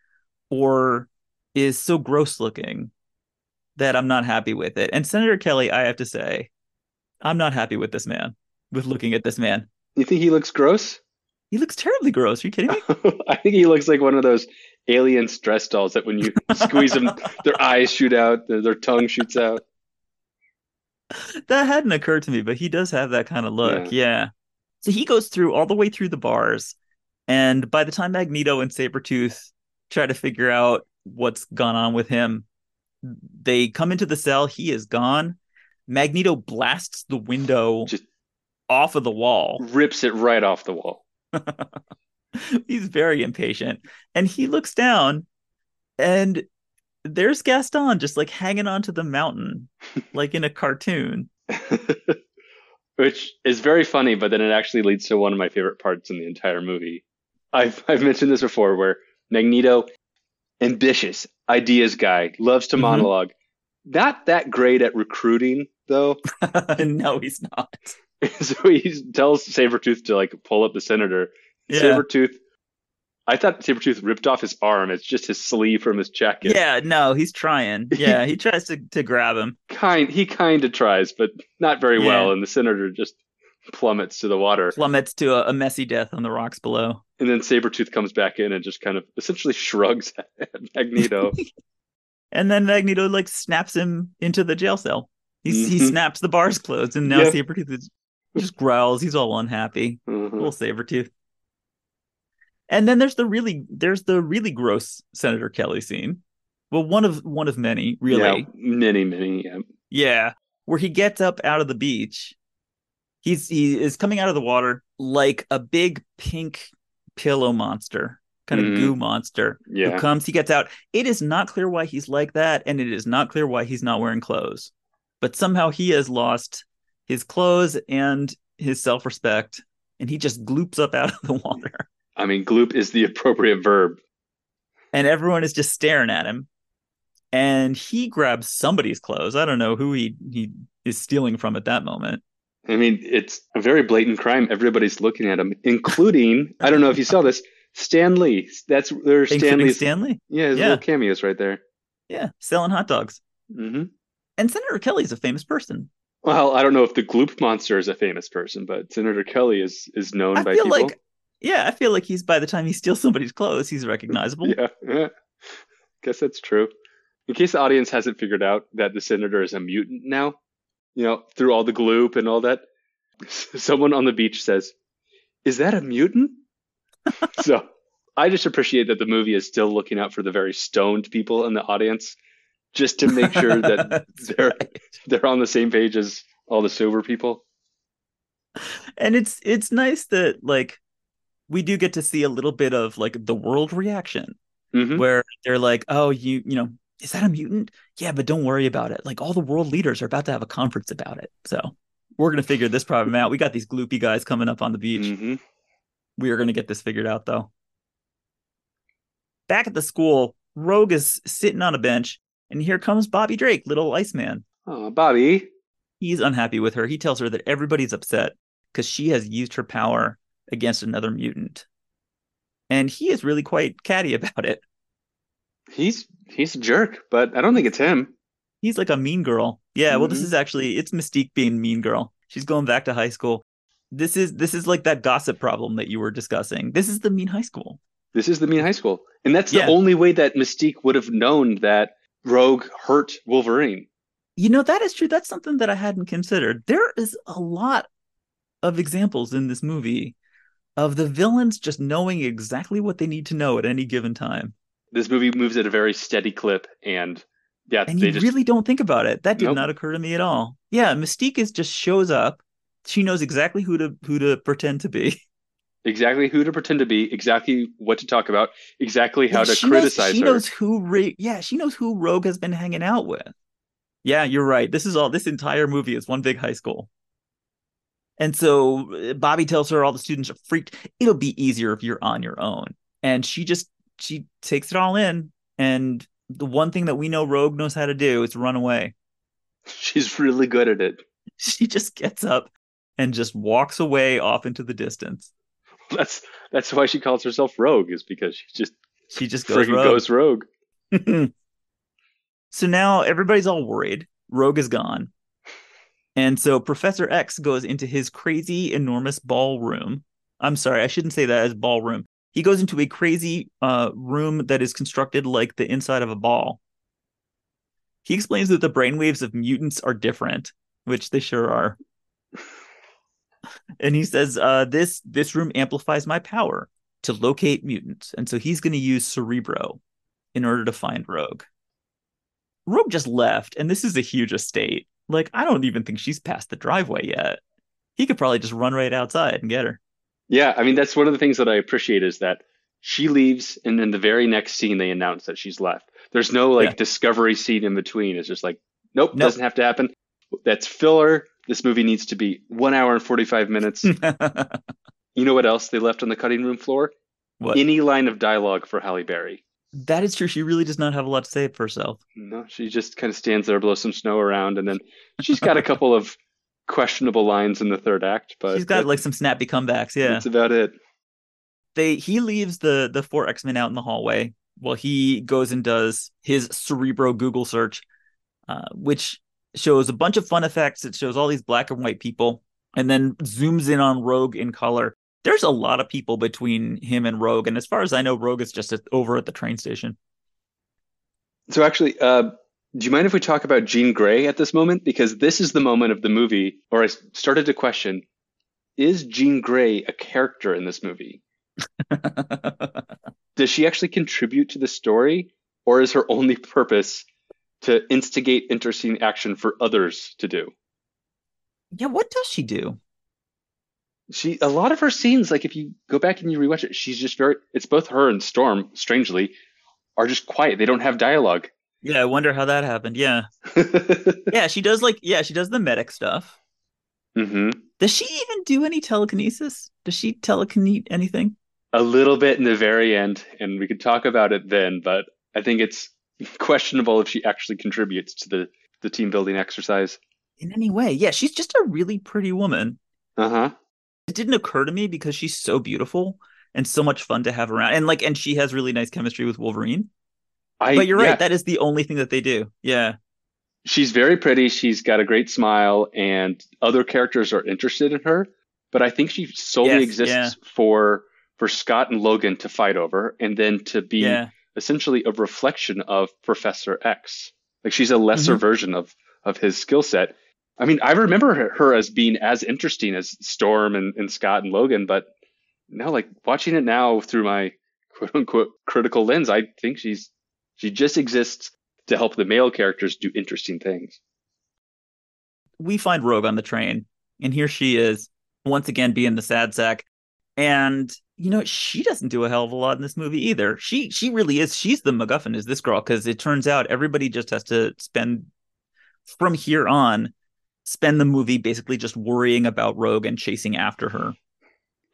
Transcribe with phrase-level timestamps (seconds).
[0.51, 1.09] or
[1.55, 2.91] is so gross looking
[3.77, 4.91] that I'm not happy with it.
[4.93, 6.51] And Senator Kelly, I have to say,
[7.21, 8.35] I'm not happy with this man,
[8.71, 9.69] with looking at this man.
[9.97, 11.01] You think he looks gross?
[11.53, 12.43] He looks terribly gross.
[12.43, 12.81] Are you kidding me?
[13.29, 14.47] I think he looks like one of those
[14.89, 17.11] alien stress dolls that when you squeeze them,
[17.45, 19.61] their eyes shoot out, their, their tongue shoots out.
[21.49, 23.93] that hadn't occurred to me, but he does have that kind of look.
[23.93, 24.29] Yeah.
[24.81, 26.75] So he goes through all the way through the bars,
[27.29, 29.51] and by the time Magneto and Sabretooth
[29.91, 32.47] try to figure out what's gone on with him,
[33.43, 34.47] they come into the cell.
[34.47, 35.37] He is gone.
[35.87, 38.05] Magneto blasts the window Just
[38.71, 39.59] off of the wall.
[39.61, 41.02] Rips it right off the wall.
[42.67, 43.81] He's very impatient.
[44.15, 45.27] And he looks down
[45.99, 46.43] and
[47.05, 49.69] there's Gaston just like hanging onto the mountain,
[50.15, 51.29] like in a cartoon.
[52.97, 56.11] Which is very funny, but then it actually leads to one of my favorite parts
[56.11, 57.05] in the entire movie.
[57.53, 58.99] I've I've mentioned this before where
[59.31, 59.87] Magneto,
[60.61, 62.81] ambitious, ideas guy, loves to Mhm.
[62.83, 63.31] monologue.
[63.85, 66.19] Not that great at recruiting though.
[66.79, 67.75] no, he's not.
[68.41, 71.31] so he tells Sabretooth to like pull up the senator.
[71.69, 71.81] Yeah.
[71.83, 72.35] Sabretooth
[73.27, 74.91] I thought Sabretooth ripped off his arm.
[74.91, 76.55] It's just his sleeve from his jacket.
[76.57, 77.89] Yeah, no, he's trying.
[77.97, 79.57] Yeah, he tries to, to grab him.
[79.69, 83.15] Kind he kind of tries, but not very well, and the senator just
[83.73, 84.73] plummets to the water.
[84.75, 87.05] Plummets to a, a messy death on the rocks below.
[87.21, 91.31] And then Sabretooth comes back in and just kind of essentially shrugs at Magneto.
[92.33, 95.09] And then Magneto like snaps him into the jail cell.
[95.45, 95.89] He's, He Mhm.
[95.91, 97.31] snaps the bars closed, and now Yeah.
[97.31, 97.89] Sabretooth is,
[98.39, 99.03] just growls.
[99.03, 100.01] He's all unhappy.
[100.09, 100.33] Mhm.
[100.33, 101.11] Little saber tooth.
[102.69, 106.23] And then there's the really there's the really gross Senator Kelly scene.
[106.71, 108.23] Well, one of one of many, really.
[108.23, 109.45] Yeah, many, many.
[109.45, 109.59] Yeah.
[109.91, 110.33] Yeah,
[110.65, 112.35] where he gets up out of the beach.
[113.21, 116.67] He's he is coming out of the water like a big pink
[117.15, 118.77] pillow monster, kind of Mhm.
[118.77, 119.99] goo monster who Yeah.
[119.99, 120.25] comes.
[120.25, 120.69] He gets out.
[120.95, 123.83] It is not clear why he's like that, and it is not clear why he's
[123.83, 124.73] not wearing clothes.
[125.21, 126.65] But somehow he has lost
[127.07, 129.63] his clothes and his self respect,
[130.01, 131.75] and he just gloops up out of the water,
[132.17, 133.99] I mean, gloop is the appropriate verb.
[134.93, 136.47] and everyone is just staring at him.
[137.35, 139.35] And he grabs somebody's clothes.
[139.37, 140.51] I don't know who he he
[140.85, 142.23] is stealing from at that moment.
[142.69, 144.49] I mean, it's a very blatant crime.
[144.51, 147.43] Everybody's looking at him, including, I don't know if you saw this,
[147.75, 148.51] Stan Lee.
[148.69, 149.77] That's Including Stanley's.
[149.77, 150.21] Stanley.
[150.29, 150.65] yeah, his Yeah.
[150.69, 151.61] little cameos right there.
[152.09, 153.21] Yeah, selling hot dogs.
[153.53, 153.85] hmm
[154.37, 155.89] And Senator Kelly's a famous person.
[156.25, 159.61] Well, I don't know if the gloop monster is a famous person, but Senator Kelly
[159.61, 160.79] is is known I by feel people.
[160.83, 161.01] like,
[161.41, 164.49] yeah, I feel like he's by the time he steals somebody's clothes, he's recognizable.
[164.57, 165.09] Yeah, yeah.
[166.03, 166.69] Guess that's true.
[167.29, 170.35] In case the audience hasn't figured out that the senator is a mutant now,
[170.95, 172.63] you know, through all the gloop and all that,
[173.29, 174.73] someone on the beach says,
[175.45, 176.33] "Is that a mutant?"
[177.41, 177.67] so
[178.17, 181.47] I just appreciate that the movie is still looking out for the very stoned people
[181.47, 182.17] in the audience,
[182.75, 184.81] just to make sure that they're right.
[185.07, 187.45] they're on the same page as all the sober people.
[188.97, 190.79] And it's it's nice that like
[191.49, 194.37] we do get to see a little bit of like the world reaction
[194.73, 196.71] hmm where they're like, "Oh, you you know,
[197.03, 197.71] is that a mutant?
[197.99, 199.03] Yeah, but don't worry about it.
[199.07, 201.33] Like all the world leaders are about to have a conference about it.
[201.47, 201.77] So
[202.19, 203.31] we're gonna figure this problem out.
[203.31, 205.07] We got these gloopy guys coming up on the beach.
[205.07, 205.37] hmm
[206.19, 207.53] We are gonna get this figured out though.
[209.49, 212.21] Back at the school, Rogue is sitting on a bench,
[212.53, 214.45] and here comes Bobby Drake, little Iceman.
[214.67, 215.49] Oh, Bobby.
[215.99, 216.87] He's unhappy with her.
[216.87, 218.33] He tells her that everybody's upset
[218.73, 220.19] because she has used her power
[220.51, 221.67] against another mutant.
[222.71, 224.61] And he is really quite catty about it.
[225.73, 228.15] He's he's a jerk, but I don't think it's him.
[228.61, 229.61] He's like a mean girl.
[229.75, 230.25] Yeah, well, this Mhm.
[230.25, 232.13] is actually it's Mystique being mean girl.
[232.29, 233.43] She's going back to high school.
[233.91, 236.73] This is this is like that gossip problem that you were discussing.
[236.73, 237.79] This is the mean high school.
[238.15, 239.03] This is the mean high school.
[239.25, 239.69] And that's the Yeah.
[239.69, 241.93] only way that Mystique would have known that
[242.25, 243.87] Rogue hurt Wolverine.
[244.37, 245.09] You know, that is true.
[245.09, 246.65] That's something that I hadn't considered.
[246.67, 247.87] There is a lot
[248.63, 250.15] of examples in this movie
[250.77, 254.55] of the villains just knowing exactly what they need to know at any given time.
[254.91, 257.23] This movie moves at a very steady clip, and
[257.71, 259.23] yeah, And they you just really don't think about it.
[259.23, 259.57] That did Nope.
[259.57, 260.57] not occur to me at all.
[260.71, 262.43] Yeah, Mystique is just shows up.
[262.87, 265.21] She knows exactly who to who to pretend to be.
[265.85, 269.57] exactly who to pretend to be, exactly what to talk about, exactly how Yeah, to
[269.57, 270.23] criticize knows, she her.
[270.23, 273.33] knows who Ra- yeah, she knows who Rogue has been hanging out with.
[274.05, 274.71] Yeah, you're right.
[274.71, 276.89] This is all this entire movie is one big high school.
[278.19, 280.75] And so uh, Bobby tells her all the students are freaked.
[281.01, 282.75] It'll be easier if you're on your own.
[283.03, 287.25] And she just she takes it all in and the one thing that we know
[287.25, 288.95] Rogue knows how to do is run away.
[289.67, 291.03] She's really good at it.
[291.37, 292.51] She just gets up
[292.99, 295.33] and just walks away off into the distance.
[295.97, 298.73] That's that's why she calls herself Rogue, is because she just
[299.09, 299.85] She just goes freaking rogue.
[299.85, 300.45] goes rogue.
[302.51, 304.07] so now everybody's all worried.
[304.31, 305.13] Rogue is gone.
[306.15, 310.05] And so Professor X goes into his crazy, enormous ballroom.
[310.41, 312.05] I'm sorry, I shouldn't say that as ballroom.
[312.33, 316.17] He goes into a crazy uh, room that is constructed like the inside of a
[316.17, 316.61] ball.
[318.05, 320.53] He explains that the brainwaves of mutants are different,
[320.85, 321.79] which they sure are.
[323.81, 326.69] And he says, uh, "This this room amplifies my power
[327.03, 329.81] to locate mutants, and so he's going to use Cerebro
[330.35, 331.43] in order to find Rogue."
[332.67, 334.87] Rogue just left, and this is a huge estate.
[335.09, 337.41] Like, I don't even think she's past the driveway yet.
[337.97, 339.81] He could probably just run right outside and get her.
[340.29, 342.43] Yeah, I mean that's one of the things that I appreciate is that
[342.81, 345.91] she leaves, and then the very next scene they announce that she's left.
[346.13, 346.75] There's no like Yeah.
[346.77, 348.17] discovery scene in between.
[348.17, 348.59] It's just like,
[348.95, 349.21] nope, Nope.
[349.21, 349.91] doesn't have to happen.
[350.45, 351.27] That's filler.
[351.53, 353.85] This movie needs to be one hour and forty five minutes.
[355.15, 356.93] you know what else they left on the cutting room floor?
[357.37, 357.59] what?
[357.59, 359.45] Any line of dialogue for Halle Berry.
[359.75, 360.27] that is true.
[360.29, 362.01] She really does not have a lot to say for herself.
[362.17, 364.79] No, she just kind of stands there, blows some snow around, and then
[365.21, 366.17] she's got a couple of
[366.69, 368.37] questionable lines in the third act.
[368.41, 369.95] But She's got that- like some snappy comebacks.
[369.95, 370.09] Yeah.
[370.09, 370.73] that's about it.
[371.75, 375.63] they he leaves the the four X-Men out in the hallway while he goes and
[375.63, 377.83] does his Cerebro Google search,
[378.49, 379.21] uh, which
[379.55, 380.85] shows a bunch of fun effects.
[380.85, 382.43] It shows all these black and white people,
[382.77, 384.97] and then zooms in on Rogue in color.
[385.25, 388.17] There's a lot of people between him and Rogue, and as far as I know,
[388.17, 389.97] Rogue is just over at the train station.
[391.51, 392.31] So actually, uh,
[392.77, 394.85] do you mind if we talk about Jean Grey at this moment?
[394.85, 398.03] Because this is the moment of the movie or I started to question:
[398.77, 401.23] Is Jean Grey a character in this movie?
[403.37, 405.35] Does she actually contribute to the story,
[405.67, 407.05] or is her only purpose
[407.63, 410.53] to instigate interesting action for others to do?
[411.77, 412.79] yeah, what does she do?
[414.11, 416.75] She a lot of her scenes, like if you go back and you rewatch it,
[416.75, 417.37] she's just very.
[417.55, 419.33] It's both her and Storm, strangely,
[419.97, 420.59] are just quiet.
[420.59, 421.49] They don't have dialogue.
[421.81, 422.97] Yeah, I wonder how that happened.
[422.97, 423.23] Yeah,
[424.33, 426.39] yeah, she does like yeah, she does the medic stuff.
[427.17, 427.51] Mm-hmm.
[427.79, 429.71] Does she even do any telekinesis?
[429.85, 431.37] Does she telekinete anything?
[431.73, 435.07] a little bit in the very end, and we could talk about it then, but
[435.35, 435.89] I think it's
[436.39, 438.49] questionable if she actually contributes to the,
[438.83, 439.99] the team building exercise.
[440.39, 440.93] in any way.
[440.93, 442.79] Yeah, she's just a really pretty woman.
[443.17, 443.51] Uh huh.
[444.07, 446.19] It didn't occur to me because she's so beautiful
[446.55, 447.75] and so much fun to have around.
[447.75, 449.91] And like and she has really nice chemistry with Wolverine.
[450.61, 452.53] I, But you're yeah, right, that is the only thing that they do.
[452.63, 452.97] Yeah.
[453.65, 454.49] she's very pretty.
[454.49, 458.27] She's got a great smile, and other characters are interested in her.
[458.71, 460.31] But I think she solely Yes, exists yeah.
[460.55, 461.05] for
[461.39, 464.31] for Scott and Logan to fight over, and then to be Yeah.
[464.57, 467.33] Essentially a reflection of Professor X.
[467.65, 468.41] Like she's a lesser Mhm.
[468.41, 470.17] version of of his skill set.
[470.59, 474.43] I mean, I remember her, her as being as interesting as Storm and, and Scott
[474.43, 475.07] and Logan, but
[475.69, 477.53] now, like watching it now through my
[477.97, 480.11] quote unquote critical lens, I think she's
[480.57, 481.51] she just exists
[481.87, 484.01] to help the male characters do interesting things.
[485.59, 486.87] We find Rogue on the train,
[487.23, 488.09] and here she is,
[488.45, 489.85] once again being the sad sack.
[490.37, 493.57] And you know, she doesn't do a hell of a lot in this movie either.
[493.59, 494.57] She she really is.
[494.57, 498.27] She's the MacGuffin, is this girl, because it turns out everybody just has to spend
[499.19, 500.13] from here on
[500.65, 504.15] spend the movie basically just worrying about Rogue and chasing after her.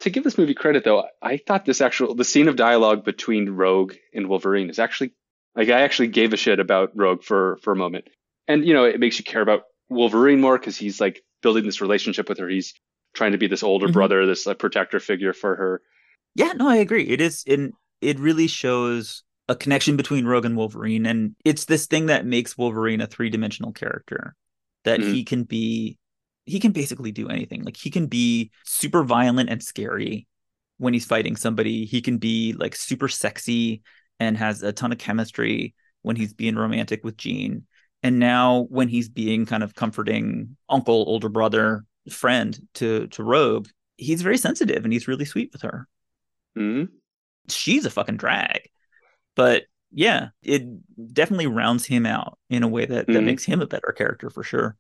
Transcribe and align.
To 0.01 0.11
give 0.11 0.23
this 0.23 0.39
movie 0.39 0.55
credit, 0.55 0.85
though, 0.85 1.05
I 1.23 1.39
thought 1.39 1.65
this 1.65 1.81
actual 1.81 2.15
the 2.15 2.25
scene 2.25 2.49
of 2.49 2.57
dialogue 2.57 3.05
between 3.05 3.49
Rogue 3.51 3.95
and 4.13 4.29
Wolverine 4.29 4.69
is 4.71 4.79
actually 4.79 5.13
like 5.57 5.71
I 5.71 5.81
actually 5.81 6.09
gave 6.09 6.35
a 6.35 6.37
shit 6.37 6.61
about 6.61 6.91
Rogue 6.95 7.23
for 7.23 7.59
for 7.63 7.73
a 7.73 7.77
moment, 7.77 8.09
and 8.47 8.67
you 8.67 8.75
know 8.75 8.85
it 8.85 9.01
makes 9.01 9.19
you 9.19 9.25
care 9.25 9.43
about 9.43 9.63
Wolverine 9.89 10.41
more 10.43 10.59
because 10.59 10.77
he's 10.77 11.01
like 11.01 11.23
building 11.43 11.65
this 11.65 11.81
relationship 11.81 12.29
with 12.29 12.39
her. 12.39 12.49
He's 12.49 12.75
trying 13.15 13.33
to 13.33 13.39
be 13.39 13.47
this 13.47 13.63
older 13.63 13.89
Mhm. 13.89 13.95
brother, 13.95 14.27
this 14.27 14.47
uh, 14.47 14.53
protector 14.55 15.01
figure 15.01 15.33
for 15.33 15.57
her. 15.57 15.81
Yeah, 16.35 16.53
no, 16.53 16.69
I 16.69 16.77
agree. 16.77 17.05
It 17.05 17.21
is 17.21 17.43
in 17.47 17.73
it 18.01 18.19
really 18.19 18.47
shows 18.47 19.25
a 19.49 19.57
connection 19.57 19.97
between 19.97 20.27
Rogue 20.27 20.45
and 20.45 20.57
Wolverine, 20.57 21.07
and 21.07 21.35
it's 21.45 21.65
this 21.65 21.87
thing 21.87 22.07
that 22.07 22.27
makes 22.27 22.57
Wolverine 22.57 23.01
a 23.01 23.07
three 23.07 23.31
dimensional 23.31 23.73
character. 23.73 24.35
That 24.85 25.01
Mhm. 25.01 25.13
he 25.13 25.25
can 25.25 25.45
be 25.45 25.99
he 26.47 26.61
can 26.61 26.73
basically 26.73 27.13
do 27.13 27.29
anything. 27.29 27.63
Like 27.63 27.77
he 27.77 27.91
can 27.91 28.07
be 28.07 28.51
super 28.65 29.05
violent 29.05 29.51
and 29.51 29.63
scary 29.63 30.27
when 30.79 30.95
he's 30.95 31.05
fighting 31.05 31.37
somebody. 31.37 31.85
He 31.85 32.01
can 32.01 32.17
be 32.17 32.55
like 32.55 32.75
super 32.75 33.07
sexy 33.09 33.83
and 34.19 34.35
has 34.39 34.63
a 34.63 34.73
ton 34.73 34.91
of 34.93 34.97
chemistry 34.99 35.75
when 36.01 36.17
he's 36.17 36.33
being 36.33 36.57
romantic 36.57 37.05
with 37.05 37.19
Jean. 37.19 37.67
And 38.03 38.19
now 38.19 38.67
when 38.71 38.89
he's 38.89 39.11
being 39.11 39.45
kind 39.45 39.63
of 39.63 39.75
comforting 39.75 40.57
uncle, 40.71 41.05
older 41.07 41.29
brother, 41.29 41.85
friend 42.11 42.59
to 42.75 43.09
to 43.09 43.23
Rogue, 43.23 43.69
he's 43.99 44.23
very 44.23 44.39
sensitive 44.39 44.85
and 44.85 44.93
he's 44.93 45.09
really 45.09 45.27
sweet 45.27 45.51
with 45.53 45.63
her 45.63 45.87
hmm 46.59 46.85
she's 47.49 47.87
a 47.87 47.91
fucking 47.91 48.17
drag. 48.19 48.69
But 49.35 49.65
yeah, 49.91 50.29
it 50.43 50.65
definitely 51.15 51.47
rounds 51.47 51.87
him 51.87 52.05
out 52.05 52.39
in 52.51 52.63
a 52.63 52.69
way 52.69 52.85
that, 52.85 53.07
that 53.07 53.13
Mhm. 53.13 53.25
makes 53.25 53.45
him 53.45 53.63
a 53.63 53.67
better 53.67 53.95
character 53.97 54.29
for 54.29 54.43
sure. 54.43 54.77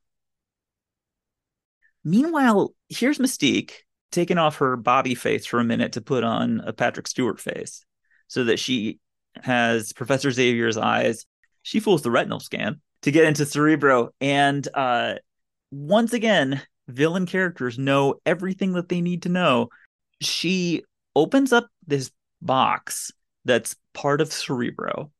Meanwhile, 2.05 2.75
here's 2.89 3.19
Mystique 3.19 3.73
taking 4.11 4.39
off 4.39 4.57
her 4.59 4.77
Bobby 4.77 5.15
face 5.15 5.47
for 5.47 5.61
a 5.61 5.65
minute 5.65 5.93
to 5.93 6.01
put 6.01 6.25
on 6.25 6.61
a 6.61 6.73
Patrick 6.73 7.07
Stewart 7.07 7.41
face 7.41 7.85
so 8.27 8.45
that 8.45 8.59
she 8.59 8.99
has 9.43 9.93
Professor 9.93 10.31
Xavier's 10.31 10.77
eyes. 10.77 11.27
She 11.63 11.81
fools 11.81 12.03
the 12.03 12.11
retinal 12.11 12.41
scan 12.41 12.81
to 13.03 13.11
get 13.11 13.25
into 13.25 13.47
Cerebro. 13.47 14.11
And 14.21 14.67
uh, 14.75 15.15
once 15.71 16.13
again, 16.13 16.63
villain 16.89 17.27
characters 17.27 17.79
know 17.79 18.17
everything 18.25 18.73
that 18.73 18.89
they 18.89 19.01
need 19.01 19.23
to 19.23 19.29
know. 19.29 19.69
She 20.21 20.83
opens 21.19 21.53
up 21.53 21.69
this 21.87 22.11
box 22.41 23.11
that's 23.45 23.77
part 23.93 24.21
of 24.21 24.33
Cerebro. 24.33 25.11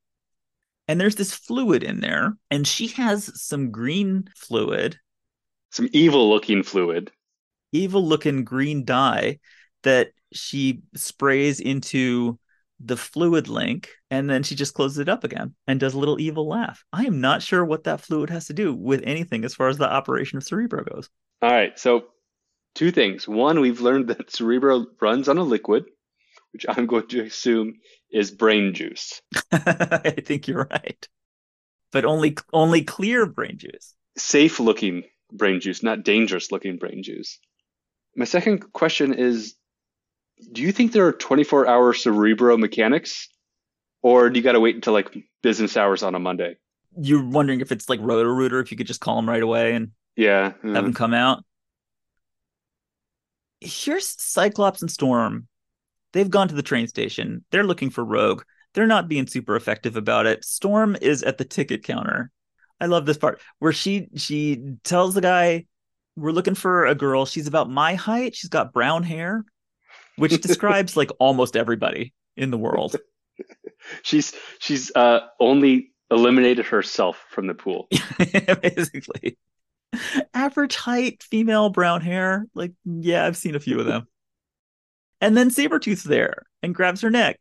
And 0.87 1.01
there's 1.01 1.17
this 1.17 1.35
fluid 1.35 1.83
in 1.83 2.01
there, 2.01 2.35
and 2.51 2.67
she 2.67 2.87
has 2.89 3.31
some 3.43 3.71
green 3.71 4.29
fluid, 4.37 4.99
Some 5.71 5.89
evil 5.93 6.31
looking 6.31 6.63
fluid. 6.63 7.11
evil 7.73 8.07
looking 8.07 8.45
green 8.45 8.85
dye 8.85 9.39
that 9.83 10.13
she 10.33 10.81
sprays 10.95 11.61
into 11.61 12.39
the 12.81 12.97
fluid 12.97 13.49
link, 13.49 13.91
and 14.11 14.31
then 14.31 14.43
she 14.45 14.55
just 14.55 14.73
closes 14.75 14.99
it 14.99 15.09
up 15.09 15.25
again 15.25 15.55
and 15.67 15.81
does 15.81 15.95
a 15.95 15.99
little 15.99 16.21
evil 16.21 16.49
laugh. 16.49 16.85
I 16.93 17.05
am 17.07 17.21
not 17.21 17.43
sure 17.43 17.65
what 17.65 17.85
that 17.85 18.01
fluid 18.01 18.31
has 18.31 18.47
to 18.47 18.55
do 18.55 18.73
with 18.73 19.03
anything 19.05 19.45
as 19.45 19.55
far 19.55 19.69
as 19.69 19.79
the 19.79 19.91
operation 19.93 20.39
of 20.39 20.45
Cerebro 20.45 20.85
goes. 20.85 21.11
All 21.43 21.51
right, 21.51 21.79
so 21.79 22.07
two 22.75 22.91
things. 22.91 23.27
One, 23.29 23.61
we've 23.61 23.81
learned 23.81 24.09
that 24.09 24.31
Cerebro 24.31 24.87
runs 25.01 25.29
on 25.29 25.39
a 25.39 25.43
liquid, 25.43 25.85
which 26.53 26.67
I'm 26.69 26.87
going 26.87 27.09
to 27.09 27.23
assume 27.25 27.75
is 28.11 28.31
brain 28.31 28.75
juice. 28.75 29.21
I 29.53 30.15
think 30.25 30.49
you're 30.49 30.69
right. 30.71 31.09
But 31.93 32.05
only 32.05 32.37
only 32.53 32.83
clear 32.83 33.27
brain 33.27 33.59
juice. 33.59 33.95
safe 34.17 34.61
looking 34.61 35.05
brain 35.33 35.61
juice, 35.61 35.83
not 35.83 36.05
dangerous 36.05 36.51
looking 36.53 36.77
brain 36.79 37.03
juice. 37.03 37.39
My 38.17 38.25
second 38.25 38.73
question 38.73 39.15
is 39.15 39.55
Do 40.53 40.63
you 40.63 40.73
think 40.73 40.93
there 40.93 41.07
are 41.07 41.13
24 41.13 41.67
hour 41.67 41.93
cerebro 41.95 42.57
mechanics? 42.57 43.29
Or 44.03 44.31
do 44.31 44.39
you 44.39 44.45
got 44.45 44.53
to 44.53 44.61
wait 44.61 44.77
until 44.77 44.93
like 44.93 45.13
business 45.43 45.77
hours 45.77 46.03
on 46.03 46.15
a 46.15 46.19
Monday? 46.19 46.57
You're 46.97 47.25
wondering 47.25 47.61
if 47.61 47.73
it's 47.73 47.89
like 47.89 48.01
Roto 48.03 48.29
Rooter, 48.29 48.61
if 48.61 48.71
you 48.71 48.77
could 48.77 48.87
just 48.87 49.01
call 49.01 49.17
them 49.17 49.29
right 49.29 49.43
away 49.43 49.75
and 49.75 49.91
Yeah. 50.17 50.53
have 50.63 50.63
them 50.63 50.93
mm. 50.93 50.97
come 50.97 51.15
out. 51.15 51.45
Here's 53.61 54.21
Cyclops 54.21 54.83
and 54.83 54.91
Storm. 54.91 55.49
They've 56.13 56.31
gone 56.31 56.49
to 56.49 56.55
the 56.55 56.63
train 56.63 56.89
station. 56.89 57.45
They're 57.51 57.65
looking 57.65 57.91
for 57.91 58.05
Rogue. 58.05 58.43
They're 58.75 58.87
not 58.87 59.09
being 59.09 59.27
super 59.27 59.57
effective 59.57 59.97
about 59.97 60.27
it. 60.27 60.45
Storm 60.45 60.97
is 61.01 61.23
at 61.23 61.39
the 61.39 61.45
ticket 61.45 61.85
counter. 61.85 62.31
I 62.81 62.87
love 62.87 63.07
this 63.07 63.19
part 63.19 63.41
where 63.59 63.73
she 63.73 64.09
she 64.17 64.77
tells 64.85 65.15
the 65.15 65.21
guy, 65.21 65.67
"We're 66.17 66.33
looking 66.33 66.55
for 66.55 66.87
a 66.87 66.95
girl. 66.95 67.27
She's 67.27 67.49
about 67.49 67.69
my 67.69 67.95
height. 67.95 68.37
She's 68.37 68.51
got 68.51 68.73
brown 68.73 69.03
hair." 69.03 69.45
Which 70.17 70.41
describes 70.41 70.97
like 70.97 71.11
almost 71.19 71.57
everybody 71.57 72.15
in 72.37 72.51
the 72.51 72.59
world. 72.59 72.97
she's 74.03 74.33
she's 74.61 74.93
uh 74.95 75.21
only 75.41 75.93
eliminated 76.11 76.67
herself 76.67 77.25
from 77.31 77.47
the 77.47 77.55
pool. 77.55 77.89
Basically. 78.63 79.37
Average 80.35 80.77
height, 80.77 81.23
female, 81.23 81.71
brown 81.71 82.01
hair. 82.01 82.47
Like, 82.55 82.73
yeah, 82.85 83.25
I've 83.25 83.37
seen 83.37 83.55
a 83.55 83.61
few 83.61 83.81
of 83.81 83.87
them. 83.87 84.07
and 85.21 85.37
then 85.37 85.51
Sabretooth's 85.51 86.05
there 86.05 86.43
and 86.63 86.75
grabs 86.75 87.01
her 87.01 87.11
neck 87.11 87.41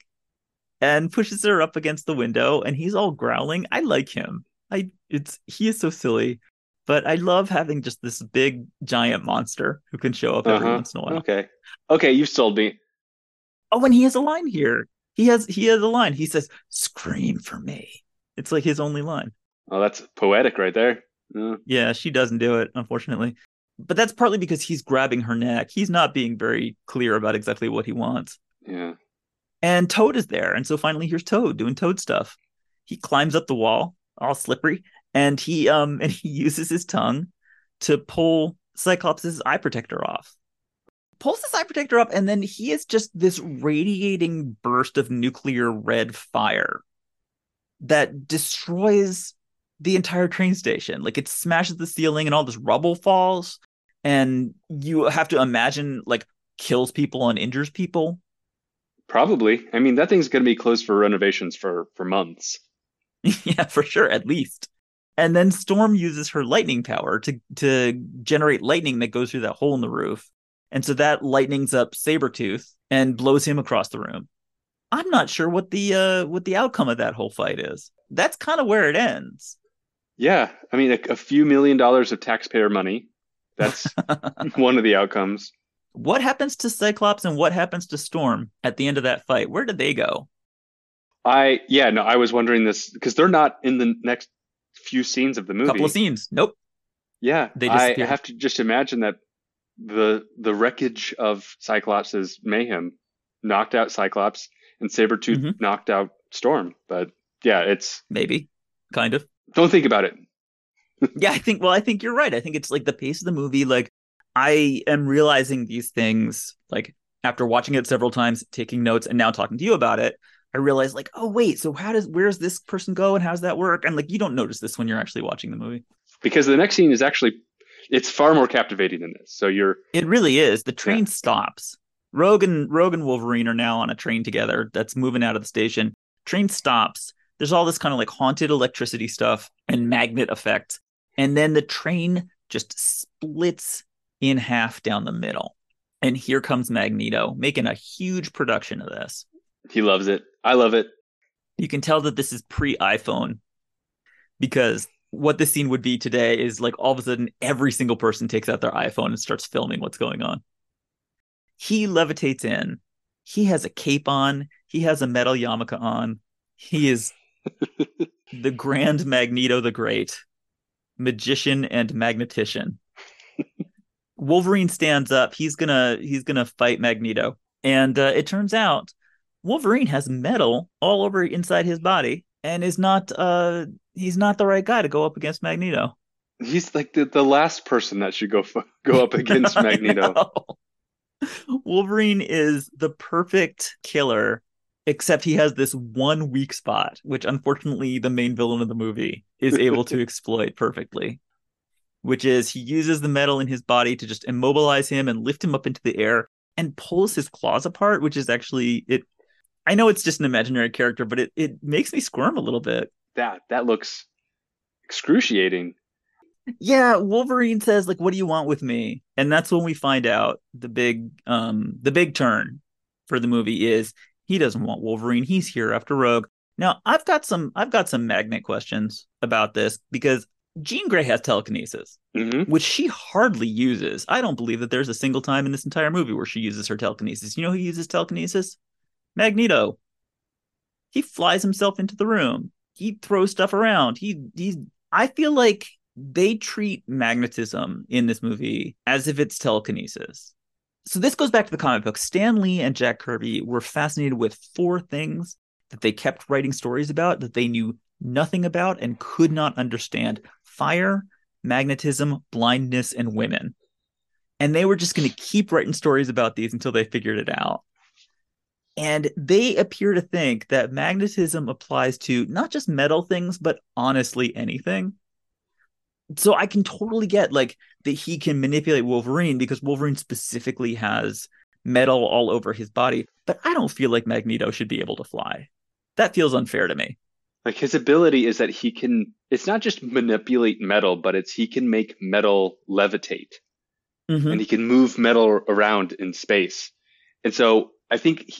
and 0.82 1.12
pushes 1.12 1.44
her 1.44 1.62
up 1.62 1.76
against 1.76 2.06
the 2.06 2.16
window 2.16 2.62
and 2.62 2.76
he's 2.76 2.96
all 2.96 3.12
growling. 3.12 3.66
I 3.72 3.82
like 3.82 4.10
him. 4.10 4.46
I 4.72 4.90
it's 5.10 5.40
he 5.48 5.68
is 5.68 5.80
so 5.80 5.90
silly. 5.90 6.40
But 6.86 7.06
I 7.06 7.16
love 7.16 7.50
having 7.50 7.82
just 7.82 8.02
this 8.02 8.22
big 8.22 8.66
giant 8.84 9.26
monster 9.26 9.82
who 9.92 9.98
can 9.98 10.14
show 10.14 10.36
up 10.36 10.48
every 10.48 10.68
uh-huh. 10.68 10.76
once 10.76 10.94
in 10.94 11.02
a 11.02 11.04
while. 11.04 11.18
Okay. 11.18 11.48
Okay, 11.90 12.14
you've 12.14 12.30
sold 12.30 12.56
me. 12.56 12.80
Oh, 13.74 13.84
and 13.84 13.94
he 13.94 14.04
has 14.04 14.16
a 14.16 14.22
line 14.22 14.48
here. 14.48 14.88
He 15.14 15.28
has 15.28 15.46
he 15.48 15.66
has 15.66 15.82
a 15.82 15.88
line. 15.88 16.14
He 16.14 16.26
says, 16.28 16.48
"Scream 16.70 17.40
for 17.40 17.60
me." 17.60 18.04
It's 18.38 18.54
like 18.54 18.64
his 18.64 18.80
only 18.80 19.02
line. 19.02 19.34
Oh, 19.70 19.82
that's 19.82 20.02
poetic 20.16 20.58
right 20.58 20.74
there. 20.74 21.04
Yeah. 21.34 21.56
yeah, 21.66 21.94
she 21.94 22.10
doesn't 22.10 22.38
do 22.38 22.60
it, 22.60 22.72
unfortunately. 22.74 23.36
But 23.80 23.98
that's 23.98 24.14
partly 24.14 24.38
because 24.38 24.62
he's 24.62 24.82
grabbing 24.82 25.22
her 25.22 25.36
neck. 25.36 25.70
He's 25.72 25.90
not 25.90 26.14
being 26.14 26.38
very 26.38 26.76
clear 26.88 27.16
about 27.16 27.36
exactly 27.36 27.70
what 27.70 27.86
he 27.86 27.92
wants. 27.92 28.40
Yeah. 28.66 28.94
And 29.62 29.90
Toad 29.90 30.16
is 30.16 30.28
there. 30.28 30.54
And 30.54 30.66
so 30.66 30.78
finally 30.78 31.08
here's 31.08 31.24
Toad 31.24 31.58
doing 31.58 31.76
Toad 31.76 32.00
stuff. 32.00 32.38
He 32.86 32.98
climbs 32.98 33.36
up 33.36 33.48
the 33.48 33.56
wall, 33.56 33.96
all 34.18 34.36
slippery, 34.36 34.84
and 35.14 35.40
he 35.40 35.70
um 35.70 36.00
and 36.02 36.12
he 36.12 36.30
uses 36.30 36.70
his 36.70 36.86
tongue 36.86 37.28
to 37.82 37.98
pull 37.98 38.58
Cyclops' 38.76 39.42
eye 39.46 39.58
protector 39.58 40.04
off. 40.04 40.34
Pulls 41.20 41.42
his 41.42 41.54
eye 41.54 41.64
protector 41.64 42.00
up, 42.00 42.10
and 42.14 42.30
then 42.30 42.44
he 42.44 42.72
is 42.72 42.86
just 42.86 43.10
this 43.18 43.40
radiating 43.40 44.56
burst 44.62 45.00
of 45.00 45.10
nuclear 45.10 45.72
red 45.72 46.16
fire 46.16 46.82
that 47.82 48.28
destroys 48.28 49.34
the 49.80 49.96
entire 49.96 50.28
train 50.28 50.56
station. 50.56 51.02
Like 51.02 51.18
it 51.18 51.28
smashes 51.28 51.78
the 51.78 51.88
ceiling 51.88 52.28
and 52.28 52.34
all 52.34 52.44
this 52.44 52.58
rubble 52.58 52.96
falls. 52.96 53.60
And 54.04 54.54
you 54.70 55.06
have 55.06 55.30
to 55.30 55.42
imagine 55.42 56.04
like 56.06 56.26
kills 56.58 56.92
people 56.92 57.30
and 57.30 57.38
injures 57.38 57.70
people. 57.70 58.20
Probably. 59.08 59.66
I 59.74 59.80
mean, 59.80 59.96
that 59.96 60.10
thing's 60.10 60.28
going 60.28 60.44
to 60.44 60.50
be 60.50 60.56
closed 60.56 60.86
for 60.86 60.98
renovations 60.98 61.56
for 61.56 61.88
for 61.96 62.06
months. 62.06 62.60
yeah, 63.24 63.66
for 63.66 63.84
sure, 63.84 64.10
at 64.10 64.26
least. 64.26 64.70
And 65.18 65.36
then 65.36 65.50
Storm 65.50 65.96
uses 65.96 66.30
her 66.30 66.44
lightning 66.44 66.84
power 66.84 67.20
to 67.20 67.40
to 67.56 67.94
generate 68.22 68.62
lightning 68.62 69.00
that 69.00 69.08
goes 69.08 69.32
through 69.32 69.42
that 69.42 69.56
hole 69.56 69.76
in 69.76 69.82
the 69.82 69.90
roof. 69.90 70.30
And 70.72 70.84
so 70.84 70.94
that 70.96 71.24
lightnings 71.24 71.74
up 71.74 71.94
Sabretooth 71.94 72.70
and 72.92 73.18
blows 73.18 73.46
him 73.46 73.60
across 73.60 73.90
the 73.90 74.00
room. 74.00 74.28
I'm 74.92 75.10
not 75.10 75.30
sure 75.30 75.50
what 75.50 75.72
the 75.72 75.94
uh 75.94 76.26
what 76.26 76.46
the 76.46 76.58
outcome 76.58 76.90
of 76.90 76.98
that 76.98 77.14
whole 77.14 77.30
fight 77.30 77.60
is. 77.60 77.92
That's 78.10 78.38
kind 78.38 78.60
of 78.60 78.68
where 78.68 78.90
it 78.90 78.96
ends. 78.96 79.58
Yeah, 80.18 80.50
I 80.72 80.78
mean, 80.78 80.92
a, 80.92 81.00
a 81.12 81.16
few 81.16 81.46
million 81.46 81.78
dollars 81.78 82.12
of 82.12 82.20
taxpayer 82.20 82.70
money. 82.70 83.08
That's 83.58 83.88
one 84.56 84.78
of 84.78 84.84
the 84.84 84.96
outcomes. 84.96 85.52
What 85.94 86.22
happens 86.22 86.56
to 86.58 86.70
Cyclops 86.70 87.26
and 87.26 87.38
what 87.38 87.54
happens 87.54 87.88
to 87.88 87.98
Storm 87.98 88.52
at 88.64 88.78
the 88.78 88.88
end 88.88 88.98
of 88.98 89.04
that 89.04 89.26
fight? 89.26 89.50
Where 89.50 89.66
did 89.66 89.78
they 89.78 89.94
go? 89.94 90.28
I 91.26 91.60
yeah 91.68 91.90
no, 91.90 92.04
I 92.04 92.16
was 92.16 92.32
wondering 92.32 92.64
this 92.64 92.90
because 92.90 93.16
they're 93.16 93.28
not 93.28 93.58
in 93.62 93.80
the 93.80 93.96
next 94.04 94.30
few 94.76 95.04
scenes 95.04 95.38
of 95.38 95.46
the 95.46 95.54
movie. 95.54 95.68
Couple 95.68 95.86
of 95.86 95.92
scenes. 95.92 96.30
Nope. 96.32 96.54
Yeah, 97.20 97.50
they 97.56 97.68
I 97.68 98.00
have 98.00 98.22
to 98.24 98.34
just 98.34 98.60
imagine 98.60 99.02
that 99.02 99.16
the 99.84 100.26
the 100.40 100.54
wreckage 100.54 101.14
of 101.18 101.56
Cyclops' 101.60 102.40
mayhem 102.44 102.94
knocked 103.44 103.76
out 103.76 103.92
Cyclops 103.92 104.50
and 104.80 104.90
Sabretooth 104.90 105.38
mm-hmm. 105.38 105.50
knocked 105.60 105.90
out 105.90 106.12
Storm. 106.32 106.76
But 106.88 107.10
yeah, 107.44 107.62
it's 107.62 108.04
maybe 108.10 108.50
kind 108.94 109.14
of. 109.14 109.28
Don't 109.54 109.70
think 109.70 109.86
about 109.86 110.06
it. 110.06 110.16
yeah, 111.18 111.32
I 111.32 111.38
think 111.38 111.62
well, 111.62 111.72
I 111.72 111.80
think 111.80 112.04
you're 112.04 112.16
right. 112.16 112.34
I 112.34 112.40
think 112.40 112.56
it's 112.56 112.72
like 112.72 112.86
the 112.86 112.94
pace 112.94 113.22
of 113.22 113.26
the 113.26 113.32
movie, 113.32 113.66
like 113.66 113.92
I 114.36 114.82
am 114.88 115.08
realizing 115.08 115.66
these 115.66 115.90
things 115.92 116.56
like 116.70 116.96
after 117.24 117.46
watching 117.46 117.76
it 117.76 117.88
several 117.88 118.12
times, 118.12 118.44
taking 118.52 118.84
notes, 118.84 119.08
and 119.08 119.18
now 119.18 119.32
talking 119.32 119.58
to 119.58 119.64
you 119.64 119.74
about 119.74 120.00
it. 120.00 120.16
I 120.54 120.60
realized 120.60 120.96
like, 120.96 121.10
oh 121.14 121.28
wait, 121.28 121.60
so 121.60 121.74
how 121.74 121.92
does 121.92 122.08
where's 122.08 122.40
this 122.40 122.60
person 122.60 122.94
go 122.94 123.16
and 123.16 123.24
how 123.24 123.32
does 123.32 123.42
that 123.42 123.58
work? 123.58 123.86
And 123.86 123.96
like 123.96 124.12
you 124.12 124.18
don't 124.18 124.36
notice 124.36 124.60
this 124.60 124.78
when 124.78 124.88
you're 124.88 125.00
actually 125.00 125.22
watching 125.22 125.52
the 125.52 125.58
movie. 125.58 125.84
Because 126.22 126.46
the 126.46 126.58
next 126.58 126.76
scene 126.76 126.92
is 126.92 127.02
actually 127.02 127.34
it's 127.90 128.10
far 128.10 128.34
more 128.34 128.48
captivating 128.48 129.02
than 129.02 129.14
this. 129.20 129.32
So 129.32 129.48
you're 129.48 129.78
It 129.94 130.06
really 130.06 130.40
is. 130.40 130.64
The 130.64 130.72
train 130.72 131.00
yeah. 131.00 131.12
stops. 131.12 131.78
Rogue 132.12 132.44
and 132.44 132.72
Rogue 132.72 132.94
and 132.94 133.06
Wolverine 133.06 133.48
are 133.48 133.54
now 133.54 133.80
on 133.80 133.90
a 133.90 133.96
train 133.96 134.24
together 134.24 134.70
that's 134.74 134.96
moving 134.96 135.24
out 135.24 135.36
of 135.36 135.42
the 135.42 135.48
station. 135.48 135.94
Train 136.26 136.50
stops. 136.50 137.14
There's 137.38 137.52
all 137.52 137.66
this 137.66 137.78
kind 137.78 137.94
of 137.94 138.00
like 138.00 138.10
haunted 138.10 138.50
electricity 138.50 139.08
stuff 139.08 139.50
and 139.68 139.90
magnet 139.90 140.30
effects. 140.30 140.80
And 141.18 141.36
then 141.36 141.54
the 141.54 141.62
train 141.62 142.30
just 142.50 143.02
splits 143.02 143.84
in 144.22 144.38
half 144.38 144.82
down 144.82 145.06
the 145.06 145.12
middle. 145.12 145.56
And 146.02 146.16
here 146.16 146.42
comes 146.42 146.70
Magneto 146.70 147.36
making 147.38 147.66
a 147.66 147.74
huge 147.74 148.34
production 148.34 148.82
of 148.82 148.90
this. 148.90 149.26
He 149.70 149.82
loves 149.82 150.08
it. 150.08 150.24
I 150.44 150.54
love 150.54 150.74
it. 150.74 150.88
You 151.58 151.68
can 151.68 151.82
tell 151.82 152.02
that 152.02 152.16
this 152.16 152.32
is 152.32 152.44
pre 152.44 152.78
iPhone 152.78 153.40
because 154.40 154.88
what 155.10 155.38
this 155.38 155.52
scene 155.52 155.70
would 155.70 155.82
be 155.82 155.98
today 155.98 156.38
is 156.38 156.62
like 156.62 156.78
all 156.78 156.92
of 156.92 157.00
a 157.00 157.02
sudden 157.02 157.30
every 157.42 157.72
single 157.72 157.96
person 157.96 158.28
takes 158.28 158.50
out 158.50 158.62
their 158.62 158.72
iPhone 158.72 159.08
and 159.08 159.20
starts 159.20 159.46
filming 159.46 159.80
what's 159.80 159.98
going 159.98 160.22
on. 160.22 160.44
He 161.56 161.88
levitates 161.88 162.46
in. 162.46 162.80
He 163.24 163.46
has 163.46 163.66
a 163.66 163.70
cape 163.70 164.08
on. 164.08 164.50
He 164.68 164.82
has 164.82 165.02
a 165.02 165.08
metal 165.08 165.34
yarmulke 165.34 165.80
on. 165.80 166.20
He 166.56 166.90
is 166.90 167.12
the 168.34 168.52
Grand 168.52 169.06
Magneto 169.06 169.62
the 169.62 169.72
Great, 169.72 170.18
magician 170.98 171.66
and 171.66 171.90
magnetician. 171.94 172.78
Wolverine 174.18 174.70
stands 174.70 175.12
up. 175.12 175.36
He's 175.36 175.56
gonna 175.56 175.98
he's 176.02 176.24
gonna 176.24 176.46
fight 176.46 176.80
Magneto, 176.80 177.38
and 177.64 177.98
uh, 177.98 178.12
it 178.16 178.28
turns 178.28 178.54
out 178.54 178.92
Wolverine 179.44 179.88
has 179.88 180.10
metal 180.10 180.70
all 180.82 181.06
over 181.06 181.24
inside 181.24 181.66
his 181.66 181.80
body 181.80 182.26
and 182.44 182.64
is 182.64 182.78
not 182.78 183.12
uh 183.18 183.66
he's 183.94 184.18
not 184.18 184.38
the 184.38 184.46
right 184.46 184.66
guy 184.66 184.82
to 184.82 184.90
go 184.90 185.06
up 185.06 185.18
against 185.18 185.44
Magneto. 185.44 185.96
He's 186.40 186.74
like 186.76 186.94
the, 186.94 187.06
the 187.06 187.24
last 187.24 187.66
person 187.66 188.00
that 188.00 188.14
should 188.14 188.32
go 188.32 188.44
go 188.86 189.04
up 189.04 189.14
against 189.16 189.56
Magneto. 189.56 190.32
Wolverine 191.66 192.22
is 192.22 192.70
the 192.76 192.90
perfect 192.90 193.78
killer 193.84 194.44
except 194.88 195.24
he 195.24 195.36
has 195.36 195.54
this 195.54 195.76
one 195.76 196.32
weak 196.32 196.52
spot 196.52 197.00
which 197.04 197.26
unfortunately 197.26 198.00
the 198.00 198.10
main 198.10 198.36
villain 198.36 198.62
of 198.62 198.68
the 198.68 198.74
movie 198.76 199.24
is 199.40 199.56
able 199.60 199.84
to 199.84 200.02
exploit 200.02 200.56
perfectly 200.56 201.20
which 202.02 202.26
is 202.26 202.50
he 202.50 202.60
uses 202.60 203.02
the 203.02 203.08
metal 203.08 203.40
in 203.40 203.48
his 203.48 203.62
body 203.62 203.96
to 203.96 204.08
just 204.08 204.26
immobilize 204.26 204.90
him 204.90 205.08
and 205.08 205.24
lift 205.24 205.44
him 205.44 205.54
up 205.54 205.68
into 205.68 205.82
the 205.84 205.98
air 205.98 206.30
and 206.56 206.76
pulls 206.76 207.14
his 207.14 207.30
claws 207.30 207.66
apart 207.68 208.02
which 208.02 208.18
is 208.18 208.30
actually 208.30 208.84
it 208.88 209.04
I 209.68 209.76
know 209.76 209.90
it's 209.90 210.02
just 210.02 210.22
an 210.22 210.26
imaginary 210.26 210.70
character, 210.70 211.04
but 211.04 211.20
it, 211.20 211.34
it 211.36 211.62
makes 211.62 211.92
me 211.92 212.00
squirm 212.00 212.38
a 212.38 212.42
little 212.42 212.62
bit. 212.62 212.90
That 213.18 213.42
that 213.50 213.66
looks 213.66 214.06
excruciating. 214.86 215.74
Yeah, 216.62 216.96
Wolverine 216.96 217.60
says 217.60 217.86
like, 217.86 218.00
"What 218.00 218.14
do 218.14 218.18
you 218.18 218.26
want 218.26 218.48
with 218.48 218.64
me?" 218.64 219.04
And 219.18 219.30
that's 219.30 219.52
when 219.52 219.66
we 219.66 219.74
find 219.74 220.08
out 220.08 220.40
the 220.54 220.70
big 220.70 221.10
um 221.28 221.74
the 221.82 221.92
big 221.92 222.16
turn 222.16 222.62
for 223.08 223.20
the 223.20 223.28
movie 223.28 223.68
is 223.68 223.94
he 224.28 224.38
doesn't 224.38 224.64
want 224.64 224.82
Wolverine. 224.82 225.24
He's 225.24 225.48
here 225.48 225.74
after 225.74 225.96
Rogue. 225.96 226.28
Now, 226.58 226.82
I've 226.86 227.06
got 227.06 227.26
some 227.26 227.52
I've 227.56 227.72
got 227.72 227.90
some 227.90 228.08
magnet 228.08 228.44
questions 228.44 229.08
about 229.22 229.54
this 229.54 229.80
because 229.90 230.28
Jean 230.62 230.88
Grey 230.90 231.04
has 231.04 231.22
telekinesis, 231.22 231.98
mm-hmm. 232.16 232.50
which 232.52 232.64
she 232.64 232.88
hardly 232.88 233.48
uses. 233.48 234.06
I 234.08 234.22
don't 234.22 234.36
believe 234.36 234.60
that 234.60 234.70
there's 234.70 234.90
a 234.90 234.94
single 234.94 235.22
time 235.22 235.46
in 235.46 235.52
this 235.52 235.66
entire 235.66 235.92
movie 235.92 236.14
where 236.14 236.26
she 236.26 236.40
uses 236.40 236.68
her 236.68 236.78
telekinesis. 236.78 237.38
You 237.38 237.44
know 237.44 237.52
who 237.52 237.58
uses 237.58 237.88
telekinesis? 237.88 238.58
Magneto. 239.16 239.78
He 240.92 241.02
flies 241.02 241.42
himself 241.42 241.80
into 241.80 241.96
the 241.96 242.08
room. 242.08 242.52
He 242.74 242.98
throws 243.02 243.32
stuff 243.32 243.54
around. 243.54 243.98
He 243.98 244.24
he's 244.36 244.58
I 244.92 245.08
feel 245.08 245.32
like 245.32 245.68
they 245.96 246.36
treat 246.36 246.84
magnetism 246.88 247.86
in 247.90 248.08
this 248.08 248.22
movie 248.22 248.76
as 248.86 249.08
if 249.08 249.20
it's 249.20 249.38
telekinesis. 249.38 250.34
So 250.88 251.00
this 251.00 251.16
goes 251.16 251.32
back 251.32 251.44
to 251.46 251.52
the 251.52 251.58
comic 251.58 251.84
book. 251.84 251.98
Stan 251.98 252.40
Lee 252.40 252.62
and 252.62 252.74
Jack 252.74 253.00
Kirby 253.00 253.42
were 253.42 253.60
fascinated 253.60 254.14
with 254.14 254.40
four 254.56 254.80
things 254.80 255.36
that 255.70 255.82
they 255.82 255.92
kept 255.92 256.30
writing 256.30 256.54
stories 256.54 256.90
about 256.90 257.20
that 257.20 257.34
they 257.34 257.50
knew 257.50 257.78
nothing 258.00 258.46
about 258.46 258.80
and 258.80 258.98
could 258.98 259.34
not 259.34 259.58
understand: 259.58 260.22
fire, 260.46 261.04
magnetism, 261.44 262.24
blindness, 262.32 262.94
and 262.94 263.14
women. 263.14 263.54
And 264.40 264.56
they 264.56 264.64
were 264.64 264.78
just 264.78 264.96
going 264.96 265.10
to 265.10 265.16
keep 265.16 265.52
writing 265.52 265.74
stories 265.74 266.08
about 266.08 266.38
these 266.38 266.54
until 266.54 266.72
they 266.72 266.86
figured 266.86 267.20
it 267.20 267.30
out. 267.30 267.64
And 268.78 269.10
they 269.18 269.58
appear 269.58 269.94
to 269.94 270.02
think 270.02 270.48
that 270.48 270.72
magnetism 270.72 271.50
applies 271.50 271.98
to 272.00 272.26
not 272.28 272.50
just 272.50 272.70
metal 272.70 273.02
things, 273.02 273.38
but 273.38 273.60
honestly 273.76 274.34
anything. 274.38 274.94
So 276.16 276.34
I 276.34 276.46
can 276.48 276.64
totally 276.64 277.08
get 277.08 277.34
like 277.34 277.58
that 277.84 277.92
he 277.92 278.18
can 278.18 278.40
manipulate 278.40 278.86
Wolverine 278.86 279.38
because 279.38 279.62
Wolverine 279.62 279.96
specifically 279.96 280.76
has 280.76 281.28
metal 281.66 282.06
all 282.06 282.30
over 282.30 282.54
his 282.54 282.70
body. 282.70 283.08
But 283.26 283.40
I 283.44 283.54
don't 283.54 283.70
feel 283.70 283.90
like 283.90 284.08
Magneto 284.08 284.52
should 284.52 284.70
be 284.70 284.80
able 284.80 284.96
to 284.98 285.04
fly. 285.04 285.50
That 285.98 286.16
feels 286.16 286.34
unfair 286.34 286.68
to 286.68 286.76
me. 286.76 286.98
Like 287.44 287.56
his 287.56 287.76
ability 287.76 288.26
is 288.26 288.38
that 288.38 288.50
he 288.50 288.72
can, 288.72 289.14
it's 289.30 289.48
not 289.48 289.62
just 289.62 289.84
manipulate 289.84 290.62
metal, 290.62 290.96
but 290.96 291.16
it's 291.16 291.34
he 291.34 291.48
can 291.48 291.70
make 291.70 291.96
metal 292.02 292.58
levitate 292.70 293.34
Mhm. 294.10 294.32
and 294.32 294.40
he 294.40 294.46
can 294.46 294.66
move 294.66 294.98
metal 294.98 295.28
around 295.28 295.94
in 295.94 296.14
space. 296.14 296.72
And 297.24 297.34
so 297.34 297.72
I 297.92 297.98
think 297.98 298.32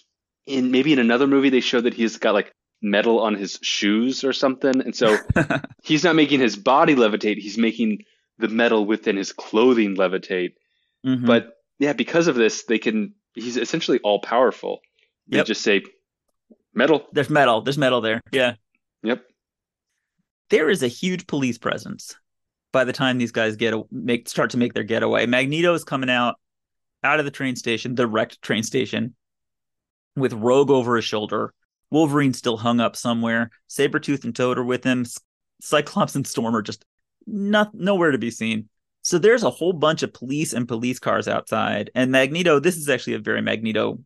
in 0.46 0.72
maybe 0.72 0.94
in 0.94 1.00
another 1.00 1.28
movie 1.28 1.50
they 1.50 1.60
showed 1.60 1.84
that 1.84 1.94
he's 1.94 2.18
got 2.18 2.34
like 2.34 2.54
metal 2.82 3.20
on 3.20 3.34
his 3.36 3.58
shoes 3.62 4.24
or 4.24 4.34
something. 4.34 4.82
And 4.82 4.96
so 4.96 5.18
he's 5.84 6.04
not 6.04 6.16
making 6.16 6.40
his 6.40 6.56
body 6.56 6.96
levitate, 6.96 7.38
he's 7.38 7.58
making 7.58 8.04
the 8.40 8.48
metal 8.48 8.86
within 8.86 9.18
his 9.18 9.32
clothing 9.34 9.96
levitate. 9.96 10.54
Mhm. 11.06 11.26
But 11.26 11.54
yeah, 11.80 11.94
because 11.94 12.28
of 12.28 12.36
this, 12.36 12.66
they 12.66 12.78
can 12.80 13.14
he's 13.34 13.58
essentially 13.58 14.00
all 14.00 14.20
powerful. 14.20 14.80
They 15.28 15.38
Yep. 15.38 15.46
just 15.48 15.62
say 15.62 15.84
metal. 16.74 17.08
there's 17.14 17.30
metal. 17.30 17.62
There's 17.62 17.78
metal 17.78 18.02
there. 18.02 18.22
Yeah. 18.32 18.54
Yep. 19.04 19.24
there 20.50 20.70
is 20.70 20.82
a 20.84 20.88
huge 20.88 21.28
police 21.28 21.58
presence 21.58 22.16
by 22.72 22.84
the 22.86 22.94
time 22.94 23.18
these 23.18 23.32
guys 23.32 23.56
get 23.58 23.74
a, 23.74 23.84
make 23.92 24.30
start 24.30 24.52
to 24.52 24.58
make 24.58 24.74
their 24.74 24.84
getaway. 24.84 25.26
Magneto 25.26 25.74
is 25.74 25.84
coming 25.84 26.10
out 26.10 26.36
out 27.04 27.20
of 27.20 27.26
the 27.26 27.32
train 27.32 27.56
station, 27.56 27.96
the 27.96 28.08
wrecked 28.08 28.42
train 28.42 28.64
station, 28.64 29.14
with 30.16 30.34
Rogue 30.34 30.70
over 30.72 30.96
his 30.96 31.06
shoulder. 31.06 31.54
Wolverine 31.90 32.34
still 32.34 32.58
hung 32.58 32.80
up 32.80 32.96
somewhere. 32.96 33.50
Sabretooth 33.70 34.24
and 34.24 34.36
Toad 34.36 34.58
are 34.58 34.64
with 34.64 34.84
him. 34.84 35.06
Cyclops 35.62 36.16
and 36.16 36.28
Storm 36.28 36.56
are 36.56 36.62
just 36.62 36.86
not 37.26 37.74
nowhere 37.74 38.12
to 38.12 38.18
be 38.18 38.32
seen. 38.32 38.70
So 39.02 39.18
there's 39.18 39.44
a 39.44 39.50
whole 39.50 39.74
bunch 39.74 40.04
of 40.04 40.14
police 40.14 40.54
and 40.54 40.68
police 40.68 41.00
cars 41.00 41.28
outside. 41.28 41.92
And 41.96 42.12
Magneto, 42.12 42.60
this 42.60 42.76
is 42.76 42.90
actually 42.90 43.14
a 43.14 43.20
very 43.20 43.42
Magneto. 43.42 44.00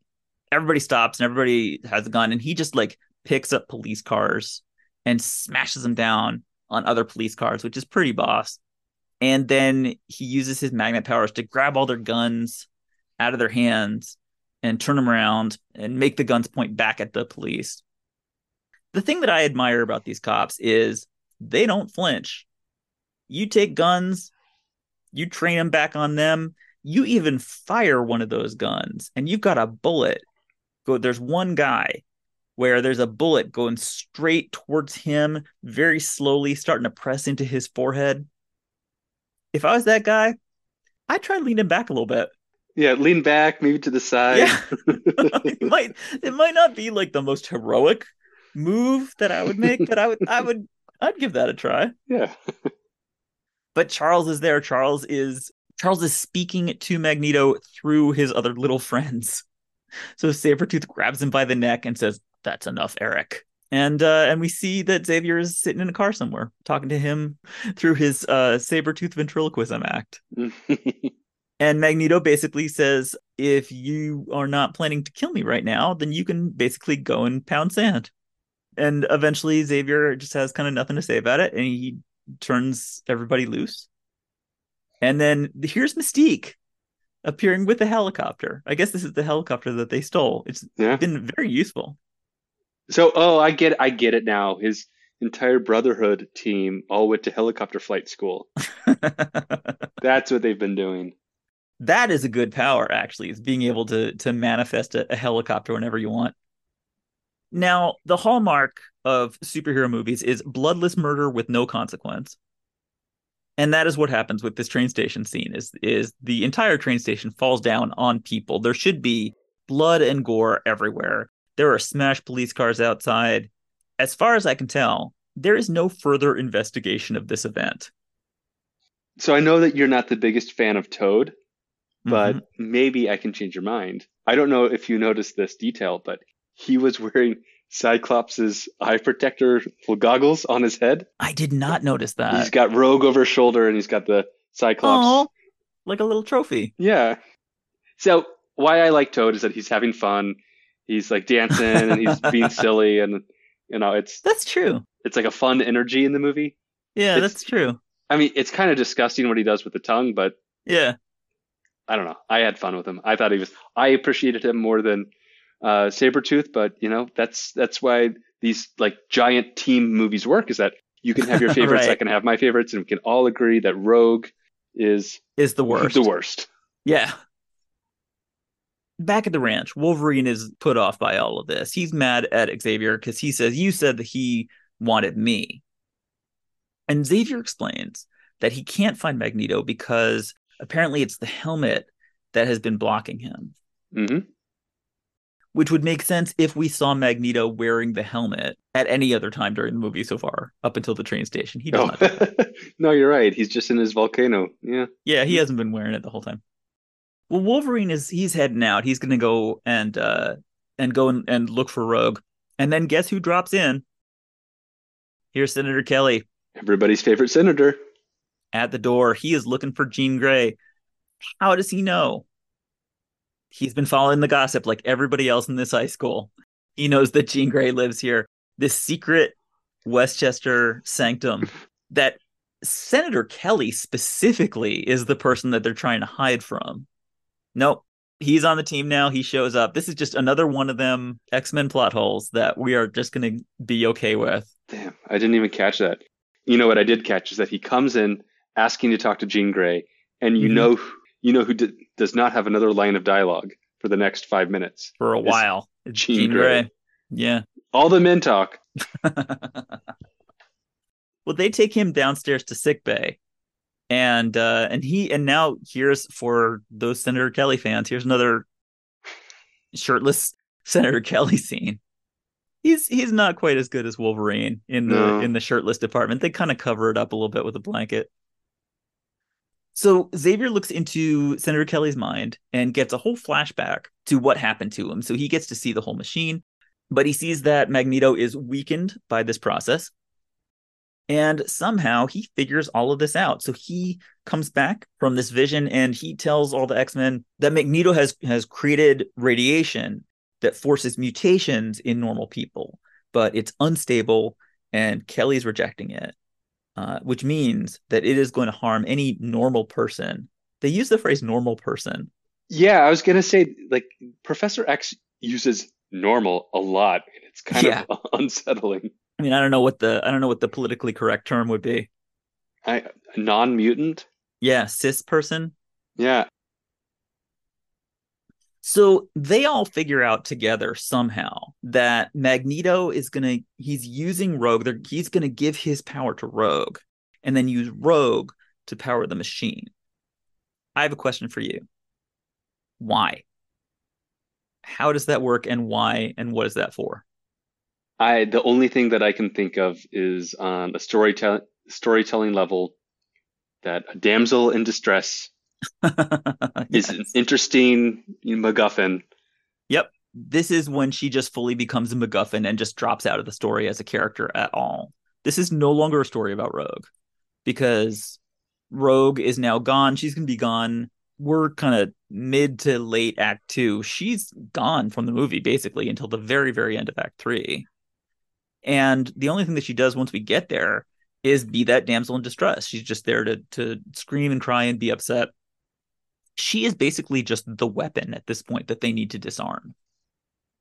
Everybody 0.51 0.79
stops 0.79 1.19
and 1.19 1.25
everybody 1.25 1.79
has 1.85 2.05
a 2.05 2.09
gun, 2.09 2.31
and 2.31 2.41
he 2.41 2.53
just 2.53 2.75
like 2.75 2.99
picks 3.23 3.53
up 3.53 3.67
police 3.67 4.01
cars 4.01 4.61
and 5.05 5.21
smashes 5.21 5.83
them 5.83 5.95
down 5.95 6.43
on 6.69 6.85
other 6.85 7.03
police 7.03 7.35
cars, 7.35 7.63
which 7.63 7.77
is 7.77 7.85
pretty 7.85 8.11
boss. 8.11 8.59
And 9.19 9.47
then 9.47 9.95
he 10.07 10.25
uses 10.25 10.59
his 10.59 10.71
magnet 10.71 11.05
powers 11.05 11.31
to 11.33 11.43
grab 11.43 11.77
all 11.77 11.85
their 11.85 11.97
guns 11.97 12.67
out 13.19 13.33
of 13.33 13.39
their 13.39 13.49
hands 13.49 14.17
and 14.63 14.80
turn 14.80 14.95
them 14.95 15.10
around 15.10 15.58
and 15.76 16.00
make 16.00 16.17
the 16.17 16.24
guns 16.24 16.47
point 16.47 16.76
back 16.76 17.02
at 17.02 17.13
the 17.13 17.26
police. 17.26 17.82
The 18.93 19.02
thing 19.02 19.21
that 19.21 19.30
I 19.30 19.45
admire 19.45 19.82
about 19.82 20.04
these 20.04 20.19
cops 20.19 20.60
is 20.60 21.08
they 21.39 21.65
don't 21.65 21.91
flinch. 21.91 22.45
You 23.28 23.47
take 23.47 23.76
guns, 23.76 24.32
you 25.12 25.26
train 25.28 25.58
them 25.58 25.69
back 25.69 25.95
on 25.95 26.15
them, 26.15 26.56
you 26.84 27.06
even 27.06 27.39
fire 27.39 28.02
one 28.02 28.21
of 28.21 28.30
those 28.30 28.56
guns, 28.56 29.12
and 29.15 29.30
you've 29.30 29.41
got 29.41 29.58
a 29.58 29.67
bullet. 29.67 30.21
Go, 30.86 30.97
there's 30.97 31.19
one 31.19 31.56
guy 31.56 32.04
where 32.56 32.82
there's 32.82 33.00
a 33.00 33.08
bullet 33.08 33.52
going 33.52 33.78
straight 33.78 34.52
towards 34.52 34.95
him, 34.95 35.43
very 35.63 36.00
slowly, 36.00 36.56
starting 36.56 36.84
to 36.84 36.89
press 36.89 37.28
into 37.28 37.43
his 37.43 37.67
forehead. 37.67 38.28
If 39.54 39.65
I 39.65 39.74
was 39.74 39.86
that 39.86 40.04
guy, 40.04 40.36
I'd 41.08 41.24
try 41.24 41.38
leaning 41.39 41.67
back 41.67 41.89
a 41.89 41.93
little 41.93 42.06
bit. 42.06 42.30
Yeah, 42.75 42.93
lean 42.93 43.21
back, 43.21 43.62
maybe 43.62 43.79
to 43.79 43.91
the 43.91 43.99
side. 43.99 44.38
Yeah. 44.38 44.62
it 45.45 45.62
might 45.62 45.95
it 46.23 46.34
might 46.34 46.53
not 46.53 46.75
be 46.75 46.89
like 46.89 47.12
the 47.12 47.21
most 47.21 47.47
heroic 47.47 48.05
move 48.55 49.13
that 49.17 49.31
I 49.31 49.43
would 49.43 49.60
make, 49.60 49.86
but 49.88 49.99
I 49.99 50.07
would 50.07 50.19
I 50.27 50.41
would 50.41 50.67
I'd 50.99 51.17
give 51.17 51.34
that 51.34 51.49
a 51.49 51.53
try. 51.53 51.91
yeah. 52.07 52.34
But 53.73 53.89
Charles 53.89 54.27
is 54.27 54.41
there. 54.41 54.60
Charles 54.62 55.05
is 55.05 55.51
Charles 55.79 56.03
is 56.03 56.15
speaking 56.15 56.77
to 56.79 56.99
Magneto 56.99 57.55
through 57.79 58.12
his 58.12 58.31
other 58.34 58.53
little 58.53 58.79
friends. 58.79 59.43
So 60.17 60.29
Sabretooth 60.29 60.88
grabs 60.88 61.21
him 61.21 61.29
by 61.29 61.45
the 61.45 61.55
neck 61.55 61.86
and 61.86 61.97
says, 61.97 62.19
That's 62.43 62.67
enough, 62.67 62.95
Erik. 63.01 63.45
And 63.71 64.03
uh, 64.03 64.25
and 64.27 64.41
we 64.41 64.49
see 64.49 64.81
that 64.84 65.05
Xavier 65.05 65.38
is 65.38 65.57
sitting 65.57 65.81
in 65.81 65.88
a 65.88 65.93
car 65.93 66.12
somewhere, 66.12 66.51
talking 66.65 66.89
to 66.89 66.99
him 66.99 67.38
through 67.75 67.95
his 67.95 68.25
uh, 68.25 68.57
Sabretooth 68.60 69.13
ventriloquism 69.13 69.84
act. 69.86 70.21
And 71.62 71.80
Magneto 71.80 72.19
basically 72.19 72.67
says, 72.67 73.15
if 73.38 73.71
you 73.71 74.26
are 74.34 74.47
not 74.47 74.74
planning 74.74 75.04
to 75.04 75.12
kill 75.12 75.32
me 75.32 75.43
right 75.43 75.63
now, 75.63 75.93
then 75.93 76.12
you 76.12 76.26
can 76.26 76.50
basically 76.50 76.95
go 76.95 77.26
and 77.26 77.45
pound 77.45 77.71
sand. 77.71 78.10
And 78.78 79.06
eventually 79.12 79.62
Xavier 79.62 80.15
just 80.15 80.34
has 80.34 80.52
kind 80.52 80.67
of 80.67 80.74
nothing 80.74 80.95
to 80.95 81.04
say 81.04 81.17
about 81.17 81.39
it 81.39 81.54
and 81.54 81.63
he 81.63 81.97
turns 82.39 83.04
everybody 83.08 83.45
loose. 83.45 83.88
And 85.02 85.21
then 85.21 85.50
here's 85.62 85.93
Mystique 85.93 86.54
appearing 87.24 87.67
with 87.67 87.80
a 87.82 87.86
helicopter. 87.86 88.63
I 88.65 88.74
guess 88.74 88.89
this 88.89 89.04
is 89.04 89.13
the 89.13 89.21
helicopter 89.21 89.71
that 89.74 89.91
they 89.91 90.02
stole. 90.02 90.43
It's 90.47 90.65
yeah. 90.78 90.95
been 90.95 91.30
very 91.36 91.52
useful. 91.52 91.95
So, 92.89 93.12
oh, 93.13 93.38
I 93.38 93.52
get, 93.52 93.80
I 93.80 93.91
get 93.91 94.15
it 94.15 94.26
now. 94.26 94.58
His 94.58 94.88
entire 95.21 95.60
Brotherhood 95.60 96.28
team 96.34 96.82
all 96.89 97.08
went 97.08 97.21
to 97.24 97.32
helicopter 97.32 97.80
flight 97.80 98.10
school. 98.10 98.47
That's 100.02 100.32
what 100.32 100.41
they've 100.41 100.58
been 100.58 100.74
doing. 100.74 101.13
That 101.81 102.11
is 102.11 102.23
a 102.23 102.29
good 102.29 102.51
power 102.51 102.89
actually 102.91 103.31
is 103.31 103.39
being 103.39 103.63
able 103.63 103.85
to 103.87 104.13
to 104.15 104.31
manifest 104.31 104.95
a, 104.95 105.11
a 105.11 105.15
helicopter 105.15 105.73
whenever 105.73 105.97
you 105.97 106.09
want. 106.09 106.35
Now 107.51 107.95
the 108.05 108.17
hallmark 108.17 108.79
of 109.03 109.39
superhero 109.41 109.89
movies 109.89 110.23
is 110.23 110.43
bloodless 110.45 110.95
murder 110.95 111.29
with 111.29 111.49
no 111.49 111.65
consequence. 111.65 112.37
And 113.57 113.73
that 113.73 113.87
is 113.87 113.97
what 113.97 114.09
happens 114.09 114.43
with 114.43 114.55
this 114.55 114.67
train 114.67 114.89
station 114.89 115.25
scene 115.25 115.53
is 115.55 115.71
is 115.81 116.13
the 116.21 116.45
entire 116.45 116.77
train 116.77 116.99
station 116.99 117.31
falls 117.31 117.61
down 117.61 117.93
on 117.97 118.21
people. 118.21 118.59
There 118.59 118.73
should 118.73 119.01
be 119.01 119.33
blood 119.67 120.01
and 120.01 120.23
gore 120.23 120.61
everywhere. 120.65 121.29
There 121.57 121.73
are 121.73 121.79
smashed 121.79 122.25
police 122.25 122.53
cars 122.53 122.79
outside. 122.79 123.49
As 123.99 124.15
far 124.15 124.35
as 124.35 124.45
i 124.45 124.55
can 124.55 124.67
tell 124.67 125.13
there 125.35 125.55
is 125.55 125.69
no 125.69 125.89
further 125.89 126.35
investigation 126.35 127.15
of 127.15 127.27
this 127.27 127.45
event. 127.45 127.89
So 129.17 129.35
I 129.35 129.39
know 129.39 129.59
that 129.59 129.75
you're 129.75 129.87
not 129.87 130.07
the 130.07 130.15
biggest 130.15 130.53
fan 130.53 130.77
of 130.77 130.89
Toad, 130.89 131.33
but 132.05 132.35
Mhm. 132.35 132.41
maybe 132.57 133.09
I 133.09 133.17
can 133.17 133.33
change 133.33 133.55
your 133.55 133.63
mind. 133.63 134.05
I 134.27 134.35
don't 134.35 134.49
know 134.49 134.65
if 134.65 134.89
you 134.89 134.97
noticed 134.97 135.35
this 135.35 135.55
detail, 135.55 136.01
but 136.03 136.19
he 136.53 136.77
was 136.77 136.99
wearing 136.99 137.35
Cyclops's 137.69 138.67
eye 138.79 138.97
protector 138.97 139.61
goggles 139.97 140.45
on 140.45 140.61
his 140.61 140.77
head. 140.77 141.07
i 141.19 141.31
did 141.33 141.53
not 141.53 141.83
notice 141.83 142.13
that 142.15 142.35
he's 142.35 142.49
got 142.49 142.73
Rogue 142.75 143.03
over 143.03 143.21
his 143.21 143.29
shoulder 143.29 143.67
and 143.67 143.75
he's 143.75 143.87
got 143.87 144.05
the 144.05 144.27
Cyclops. 144.51 145.05
Oh, 145.07 145.27
like 145.85 145.99
a 145.99 146.03
little 146.03 146.23
trophy. 146.23 146.73
Yeah. 146.77 147.15
So 147.97 148.25
why 148.55 148.81
I 148.81 148.89
like 148.89 149.11
Toad 149.11 149.35
is 149.35 149.41
that 149.43 149.53
he's 149.53 149.69
having 149.69 149.93
fun. 149.93 150.35
He's 150.87 151.09
like 151.09 151.25
dancing 151.25 151.65
and 151.91 151.99
he's 152.01 152.19
being 152.19 152.49
silly 152.63 152.99
and 152.99 153.23
you 153.69 153.79
know, 153.79 153.93
it's 153.93 154.19
That's 154.21 154.43
true. 154.45 154.83
it's 155.05 155.15
like 155.15 155.25
a 155.25 155.31
fun 155.31 155.61
energy 155.61 156.03
in 156.05 156.11
the 156.11 156.19
movie. 156.19 156.57
Yeah, 156.95 157.15
It's- 157.17 157.31
that's 157.33 157.43
true. 157.43 157.79
I 158.09 158.17
mean, 158.17 158.31
it's 158.35 158.51
kind 158.51 158.69
of 158.69 158.75
disgusting 158.75 159.29
what 159.29 159.37
he 159.37 159.43
does 159.43 159.63
with 159.63 159.71
the 159.73 159.79
tongue, 159.79 160.13
but 160.13 160.33
Yeah. 160.65 160.95
I 161.91 161.95
don't 161.97 162.06
know. 162.06 162.15
I 162.30 162.39
had 162.39 162.58
fun 162.58 162.75
with 162.77 162.88
him. 162.88 163.01
I 163.04 163.15
thought 163.17 163.32
he 163.32 163.38
was 163.39 163.51
I 163.75 163.89
appreciated 163.89 164.45
him 164.45 164.58
more 164.58 164.82
than 164.82 165.08
uh 165.62 165.88
Sabretooth, 165.89 166.51
but 166.54 166.73
you 166.80 166.89
know, 166.89 167.08
that's 167.15 167.51
that's 167.54 167.82
why 167.82 168.10
these 168.41 168.69
like 168.80 168.95
giant 169.10 169.56
team 169.56 169.93
movies 169.93 170.25
work 170.25 170.49
is 170.49 170.58
that 170.58 170.73
you 171.04 171.13
can 171.13 171.27
have 171.27 171.41
your 171.41 171.54
favorites, 171.60 171.88
I 171.88 171.95
can 171.95 172.08
have 172.08 172.23
my 172.23 172.38
favorites, 172.38 172.73
and 172.73 172.82
we 172.82 172.86
can 172.86 172.99
all 172.99 173.27
agree 173.27 173.60
that 173.60 173.75
Rogue 173.75 174.27
is 174.73 175.19
Is 175.38 175.54
the 175.56 175.63
worst. 175.71 175.95
the 175.95 176.01
worst. 176.01 176.47
Yeah. 176.86 177.12
Back 178.99 179.25
at 179.27 179.34
the 179.34 179.39
ranch, 179.39 179.75
Wolverine 179.75 180.27
is 180.27 180.51
put 180.60 180.77
off 180.77 180.99
by 180.99 181.17
all 181.17 181.39
of 181.39 181.47
this. 181.47 181.73
He's 181.73 181.91
mad 181.91 182.27
at 182.32 182.62
Xavier 182.62 182.97
because 182.97 183.17
he 183.17 183.32
says, 183.32 183.58
You 183.58 183.71
said 183.71 183.97
that 183.97 184.06
he 184.08 184.47
wanted 184.80 185.17
me. 185.17 185.62
And 186.88 187.06
Xavier 187.06 187.39
explains 187.39 188.06
that 188.41 188.51
he 188.51 188.63
can't 188.63 188.97
find 188.97 189.17
Magneto 189.17 189.63
because 189.63 190.34
apparently 190.62 191.02
it's 191.02 191.17
the 191.17 191.26
helmet 191.26 191.88
that 192.34 192.47
has 192.47 192.60
been 192.60 192.78
blocking 192.78 193.19
him, 193.19 193.54
hmm 193.93 194.19
which 195.54 195.69
would 195.69 195.84
make 195.84 196.02
sense 196.02 196.34
if 196.38 196.56
we 196.56 196.69
saw 196.69 196.93
Magneto 196.93 197.45
wearing 197.45 197.91
the 197.91 198.04
helmet 198.04 198.58
at 198.74 198.88
any 198.88 199.13
other 199.13 199.30
time 199.30 199.54
during 199.54 199.74
the 199.74 199.80
movie 199.82 200.06
so 200.06 200.17
far, 200.17 200.54
up 200.63 200.78
until 200.78 200.95
the 200.95 201.04
train 201.04 201.26
station. 201.26 201.60
He 201.60 201.71
does 201.71 201.82
Oh. 201.82 201.86
not. 201.88 202.00
do 202.00 202.45
no, 202.80 202.91
you're 202.91 203.10
right. 203.10 203.34
He's 203.34 203.50
just 203.50 203.69
in 203.69 203.76
his 203.76 203.91
volcano. 203.91 204.47
Yeah. 204.62 204.86
Yeah, 205.04 205.26
he 205.26 205.36
hasn't 205.36 205.58
been 205.58 205.74
wearing 205.74 205.93
it 205.93 206.04
the 206.04 206.10
whole 206.10 206.21
time. 206.21 206.41
Well, 207.30 207.41
Wolverine 207.41 207.91
is 207.91 208.08
he's 208.08 208.34
heading 208.34 208.63
out. 208.63 208.86
He's 208.86 209.00
gonna 209.00 209.17
go 209.17 209.62
and 209.65 209.97
uh 209.97 210.36
and 210.78 210.93
go 210.93 211.10
and, 211.10 211.26
and 211.30 211.50
look 211.50 211.67
for 211.69 211.86
Rogue. 211.86 212.19
And 212.58 212.71
then 212.71 212.86
guess 212.86 213.10
who 213.10 213.19
drops 213.19 213.54
in? 213.54 213.84
Here's 215.34 215.54
Senator 215.54 215.84
Kelly 215.84 216.24
Everybody's 216.56 217.02
favorite 217.02 217.28
senator. 217.30 217.76
At 218.53 218.71
the 218.71 218.77
door. 218.77 219.13
He 219.13 219.33
is 219.33 219.47
looking 219.47 219.73
for 219.73 219.85
Jean 219.85 220.17
Grey. 220.17 220.57
How 221.39 221.55
does 221.55 221.69
he 221.69 221.81
know? 221.81 222.25
He's 223.49 223.73
been 223.73 223.85
following 223.85 224.21
the 224.21 224.27
gossip 224.27 224.65
like 224.65 224.81
everybody 224.85 225.27
else 225.27 225.49
in 225.49 225.55
this 225.55 225.71
high 225.71 225.87
school. 225.87 226.31
He 226.75 226.87
knows 226.87 227.11
that 227.11 227.27
Jean 227.27 227.49
Grey 227.49 227.71
lives 227.71 227.99
here. 227.99 228.25
This 228.57 228.73
secret 228.73 229.33
Westchester 229.85 230.81
sanctum 230.85 231.49
that 231.91 232.17
Senator 232.63 233.23
Kelly 233.23 233.71
specifically 233.71 234.75
is 234.75 235.05
the 235.05 235.15
person 235.15 235.51
that 235.51 235.63
they're 235.63 235.73
trying 235.73 235.99
to 236.01 236.05
hide 236.05 236.43
from. 236.43 236.87
Nope. 237.55 237.83
He's 238.19 238.45
on 238.45 238.55
the 238.55 238.63
team 238.63 238.87
now. 238.87 239.09
He 239.09 239.23
shows 239.23 239.55
up. 239.55 239.73
This 239.73 239.89
is 239.89 239.95
just 239.95 240.13
another 240.13 240.45
one 240.45 240.69
of 240.69 240.77
them 240.77 241.19
X 241.31 241.53
Men 241.53 241.69
plot 241.69 241.91
holes 241.91 242.29
that 242.33 242.57
we 242.57 242.75
are 242.75 242.85
just 242.85 243.11
going 243.11 243.39
to 243.39 243.45
be 243.65 243.87
okay 243.87 244.15
with. 244.15 244.47
Damn, 244.67 244.95
I 245.09 245.13
didn't 245.13 245.35
even 245.35 245.49
catch 245.49 245.79
that. 245.79 246.03
You 246.45 246.57
know 246.57 246.67
what 246.67 246.77
I 246.77 246.83
did 246.83 247.03
catch 247.03 247.31
is 247.31 247.39
that 247.39 247.49
he 247.49 247.57
comes 247.57 247.95
in 247.95 248.23
asking 248.55 248.91
to 248.91 248.97
talk 248.97 249.19
to 249.19 249.25
Jean 249.25 249.51
Grey, 249.51 249.85
and 250.21 250.37
you 250.37 250.49
Mhm. 250.49 250.53
know, 250.53 250.79
you 251.21 251.33
know 251.33 251.43
who 251.43 251.53
d- 251.53 251.87
does 251.97 252.15
not 252.15 252.33
have 252.33 252.47
another 252.47 252.73
line 252.73 252.95
of 252.95 253.03
dialogue 253.03 253.51
for 253.79 253.87
the 253.87 253.97
next 253.97 254.25
five 254.25 254.49
minutes. 254.49 254.91
For 254.97 255.13
a 255.13 255.19
while. 255.19 255.69
It's 255.85 255.99
Jean 255.99 256.17
Jean 256.17 256.29
Grey. 256.31 256.61
Grey. 256.63 256.71
Yeah. 257.09 257.41
All 257.73 257.89
the 257.89 257.99
men 257.99 258.21
talk. 258.21 258.59
well, 261.25 261.35
they 261.35 261.49
take 261.49 261.73
him 261.75 261.91
downstairs 261.91 262.43
to 262.45 262.55
sick 262.55 262.83
bay. 262.83 263.19
And 263.89 264.35
uh 264.37 264.67
and 264.71 264.83
he 264.83 265.11
and 265.11 265.25
now 265.25 265.57
here's 265.69 266.05
for 266.13 266.61
those 266.71 267.01
Senator 267.01 267.29
Kelly 267.29 267.57
fans, 267.57 267.89
here's 267.89 268.05
another 268.05 268.45
shirtless 269.75 270.33
Senator 270.65 271.01
Kelly 271.01 271.35
scene. 271.37 271.79
He's 272.63 272.87
he's 272.87 273.11
not 273.11 273.35
quite 273.35 273.57
as 273.57 273.67
good 273.67 273.85
as 273.85 273.97
Wolverine 273.97 274.61
in 274.69 274.87
the 274.87 274.95
No. 274.95 275.19
in 275.19 275.33
the 275.33 275.39
shirtless 275.41 275.77
department. 275.77 276.21
They 276.21 276.29
kind 276.29 276.51
of 276.51 276.57
cover 276.57 276.89
it 276.89 276.97
up 276.97 277.11
a 277.11 277.15
little 277.15 277.27
bit 277.29 277.43
with 277.43 277.55
a 277.55 277.59
blanket. 277.59 278.09
So 279.81 280.11
Xavier 280.15 280.51
looks 280.51 280.69
into 280.69 281.39
Senator 281.39 281.65
Kelly's 281.65 281.95
mind 281.95 282.37
and 282.53 282.71
gets 282.71 282.93
a 282.93 282.99
whole 282.99 283.17
flashback 283.17 283.85
to 284.05 284.19
what 284.19 284.37
happened 284.37 284.73
to 284.73 284.91
him. 284.91 285.01
So 285.01 285.15
he 285.15 285.27
gets 285.27 285.47
to 285.47 285.55
see 285.55 285.73
the 285.73 285.81
whole 285.81 285.95
machine, 285.95 286.43
but 286.91 287.07
he 287.07 287.13
sees 287.13 287.41
that 287.41 287.71
Magneto 287.71 288.13
is 288.13 288.37
weakened 288.37 288.93
by 289.09 289.23
this 289.23 289.39
process. 289.39 289.89
And 291.09 291.41
somehow 291.47 292.05
he 292.05 292.29
figures 292.35 292.67
all 292.67 292.91
of 292.91 292.99
this 292.99 293.15
out. 293.15 293.41
So 293.41 293.53
he 293.53 293.99
comes 294.23 294.51
back 294.51 294.85
from 294.99 295.15
this 295.15 295.31
vision 295.31 295.67
and 295.67 295.95
he 295.95 296.15
tells 296.15 296.53
all 296.53 296.67
the 296.67 296.77
X-Men 296.77 297.25
that 297.39 297.51
Magneto 297.51 297.91
has 297.91 298.15
has 298.21 298.45
created 298.45 299.07
radiation 299.15 300.05
that 300.41 300.55
forces 300.55 300.99
mutations 300.99 301.79
in 301.79 301.99
normal 301.99 302.27
people, 302.27 302.77
but 303.13 303.35
it's 303.35 303.53
unstable 303.59 304.37
and 304.71 305.07
Kelly's 305.07 305.43
rejecting 305.43 305.89
it. 305.89 306.13
Uh, 306.77 306.99
which 307.01 307.23
means 307.23 307.79
that 307.89 308.05
it 308.05 308.17
is 308.17 308.31
going 308.31 308.45
to 308.45 308.51
harm 308.51 308.86
any 308.88 309.17
normal 309.19 309.65
person. 309.65 310.29
They 310.62 310.69
use 310.69 310.88
the 310.89 310.97
phrase 310.97 311.21
normal 311.21 311.57
person. 311.57 312.12
Yeah, 312.49 312.79
I 312.79 312.89
was 312.89 313.01
gonna 313.01 313.23
say 313.23 313.55
like 313.69 313.86
Professor 314.23 314.69
X 314.69 314.93
uses 315.21 315.71
normal 315.91 316.49
a 316.53 316.60
lot, 316.60 317.01
and 317.13 317.23
it's 317.27 317.41
kind 317.41 317.65
Yeah. 317.65 317.84
of 317.89 317.99
unsettling. 318.13 318.91
I 319.19 319.23
mean, 319.23 319.34
I 319.34 319.39
don't 319.39 319.51
know 319.51 319.62
what 319.62 319.79
the 319.79 320.01
I 320.03 320.12
don't 320.12 320.21
know 320.21 320.27
what 320.27 320.39
the 320.39 320.47
politically 320.49 320.93
correct 320.93 321.27
term 321.27 321.47
would 321.49 321.62
be. 321.62 321.89
I 322.65 322.86
non-mutant. 323.15 324.07
Yeah, 324.39 324.65
cis 324.65 325.01
person. 325.01 325.53
Yeah, 325.97 326.27
So 328.62 329.10
they 329.15 329.45
all 329.45 329.65
figure 329.65 330.04
out 330.04 330.24
together 330.24 330.76
somehow 330.76 331.54
that 331.63 332.12
Magneto 332.13 332.91
is 332.91 333.10
gonna 333.10 333.39
he's 333.58 333.86
using 333.86 334.38
Rogue. 334.38 334.88
He's 334.88 335.10
gonna 335.10 335.30
give 335.30 335.56
his 335.56 335.82
power 335.82 336.13
to 336.15 336.28
Rogue, 336.28 336.78
and 337.24 337.36
then 337.36 337.47
use 337.47 337.69
Rogue 337.69 338.32
to 338.67 338.76
power 338.76 339.08
the 339.08 339.15
machine. 339.15 339.65
I 340.76 340.84
have 340.84 340.93
a 340.93 340.97
question 340.97 341.28
for 341.28 341.41
you. 341.41 341.67
Why? 342.78 343.24
How 344.62 344.93
does 344.93 345.08
that 345.08 345.24
work, 345.24 345.47
and 345.47 345.65
why, 345.65 346.13
and 346.17 346.32
what 346.32 346.45
is 346.45 346.54
that 346.54 346.76
for? 346.76 347.04
I 348.00 348.26
the 348.26 348.43
only 348.43 348.67
thing 348.67 348.89
that 348.89 349.02
I 349.02 349.12
can 349.12 349.32
think 349.32 349.58
of 349.58 349.80
is 349.91 350.36
on 350.36 350.76
a 350.76 350.80
storytelling 350.80 351.41
storytelling 351.67 352.34
level 352.34 352.74
that 353.63 353.86
a 353.89 353.97
damsel 353.97 354.52
in 354.52 354.63
distress 354.63 355.30
is 356.71 356.89
an 356.89 357.06
interesting 357.13 358.04
MacGuffin. 358.26 359.04
Yep. 359.69 359.91
This 360.13 360.52
is 360.52 360.69
when 360.69 360.91
she 360.91 361.10
just 361.10 361.34
fully 361.34 361.56
becomes 361.56 361.91
a 361.91 361.95
MacGuffin 361.95 362.47
and 362.47 362.58
just 362.58 362.76
drops 362.76 363.06
out 363.06 363.19
of 363.19 363.26
the 363.26 363.32
story 363.32 363.67
as 363.67 363.80
a 363.80 363.86
character 363.86 364.30
at 364.36 364.54
all. 364.54 364.91
This 365.24 365.38
is 365.38 365.52
no 365.52 365.71
longer 365.71 366.02
a 366.02 366.06
story 366.06 366.34
about 366.34 366.54
Rogue 366.54 366.86
because 367.45 368.19
Rogue 368.71 369.19
is 369.19 369.38
now 369.38 369.60
gone. 369.60 369.95
She's 369.95 370.15
going 370.15 370.26
to 370.26 370.32
be 370.32 370.38
gone. 370.38 370.89
We're 371.19 371.54
kind 371.54 371.76
of 371.76 371.93
mid 372.10 372.60
to 372.60 372.80
late 372.80 373.19
act 373.19 373.47
two. 373.47 373.84
She's 373.84 374.34
gone 374.54 374.89
from 374.89 375.06
the 375.06 375.12
movie 375.12 375.39
basically 375.39 375.89
until 375.89 376.08
the 376.08 376.17
very, 376.17 376.52
very 376.52 376.78
end 376.78 376.89
of 376.89 376.97
act 376.97 377.19
three. 377.19 377.67
And 378.63 379.12
the 379.15 379.30
only 379.30 379.45
thing 379.45 379.56
that 379.56 379.63
she 379.63 379.74
does 379.74 379.95
once 379.95 380.12
we 380.12 380.19
get 380.19 380.50
there 380.50 380.86
is 381.24 381.45
be 381.45 381.65
that 381.65 381.86
damsel 381.86 382.15
in 382.15 382.21
distress. 382.21 382.65
She's 382.65 382.84
just 382.84 383.06
there 383.06 383.24
to 383.24 383.38
to 383.52 383.78
scream 383.93 384.32
and 384.32 384.41
cry 384.41 384.63
and 384.63 384.80
be 384.80 384.89
upset. 384.89 385.30
She 386.35 386.65
is 386.65 386.75
basically 386.75 387.23
just 387.23 387.43
the 387.45 387.67
weapon 387.67 388.13
at 388.13 388.25
this 388.25 388.41
point 388.41 388.67
that 388.67 388.81
they 388.81 388.91
need 388.91 389.11
to 389.11 389.19
disarm. 389.19 389.75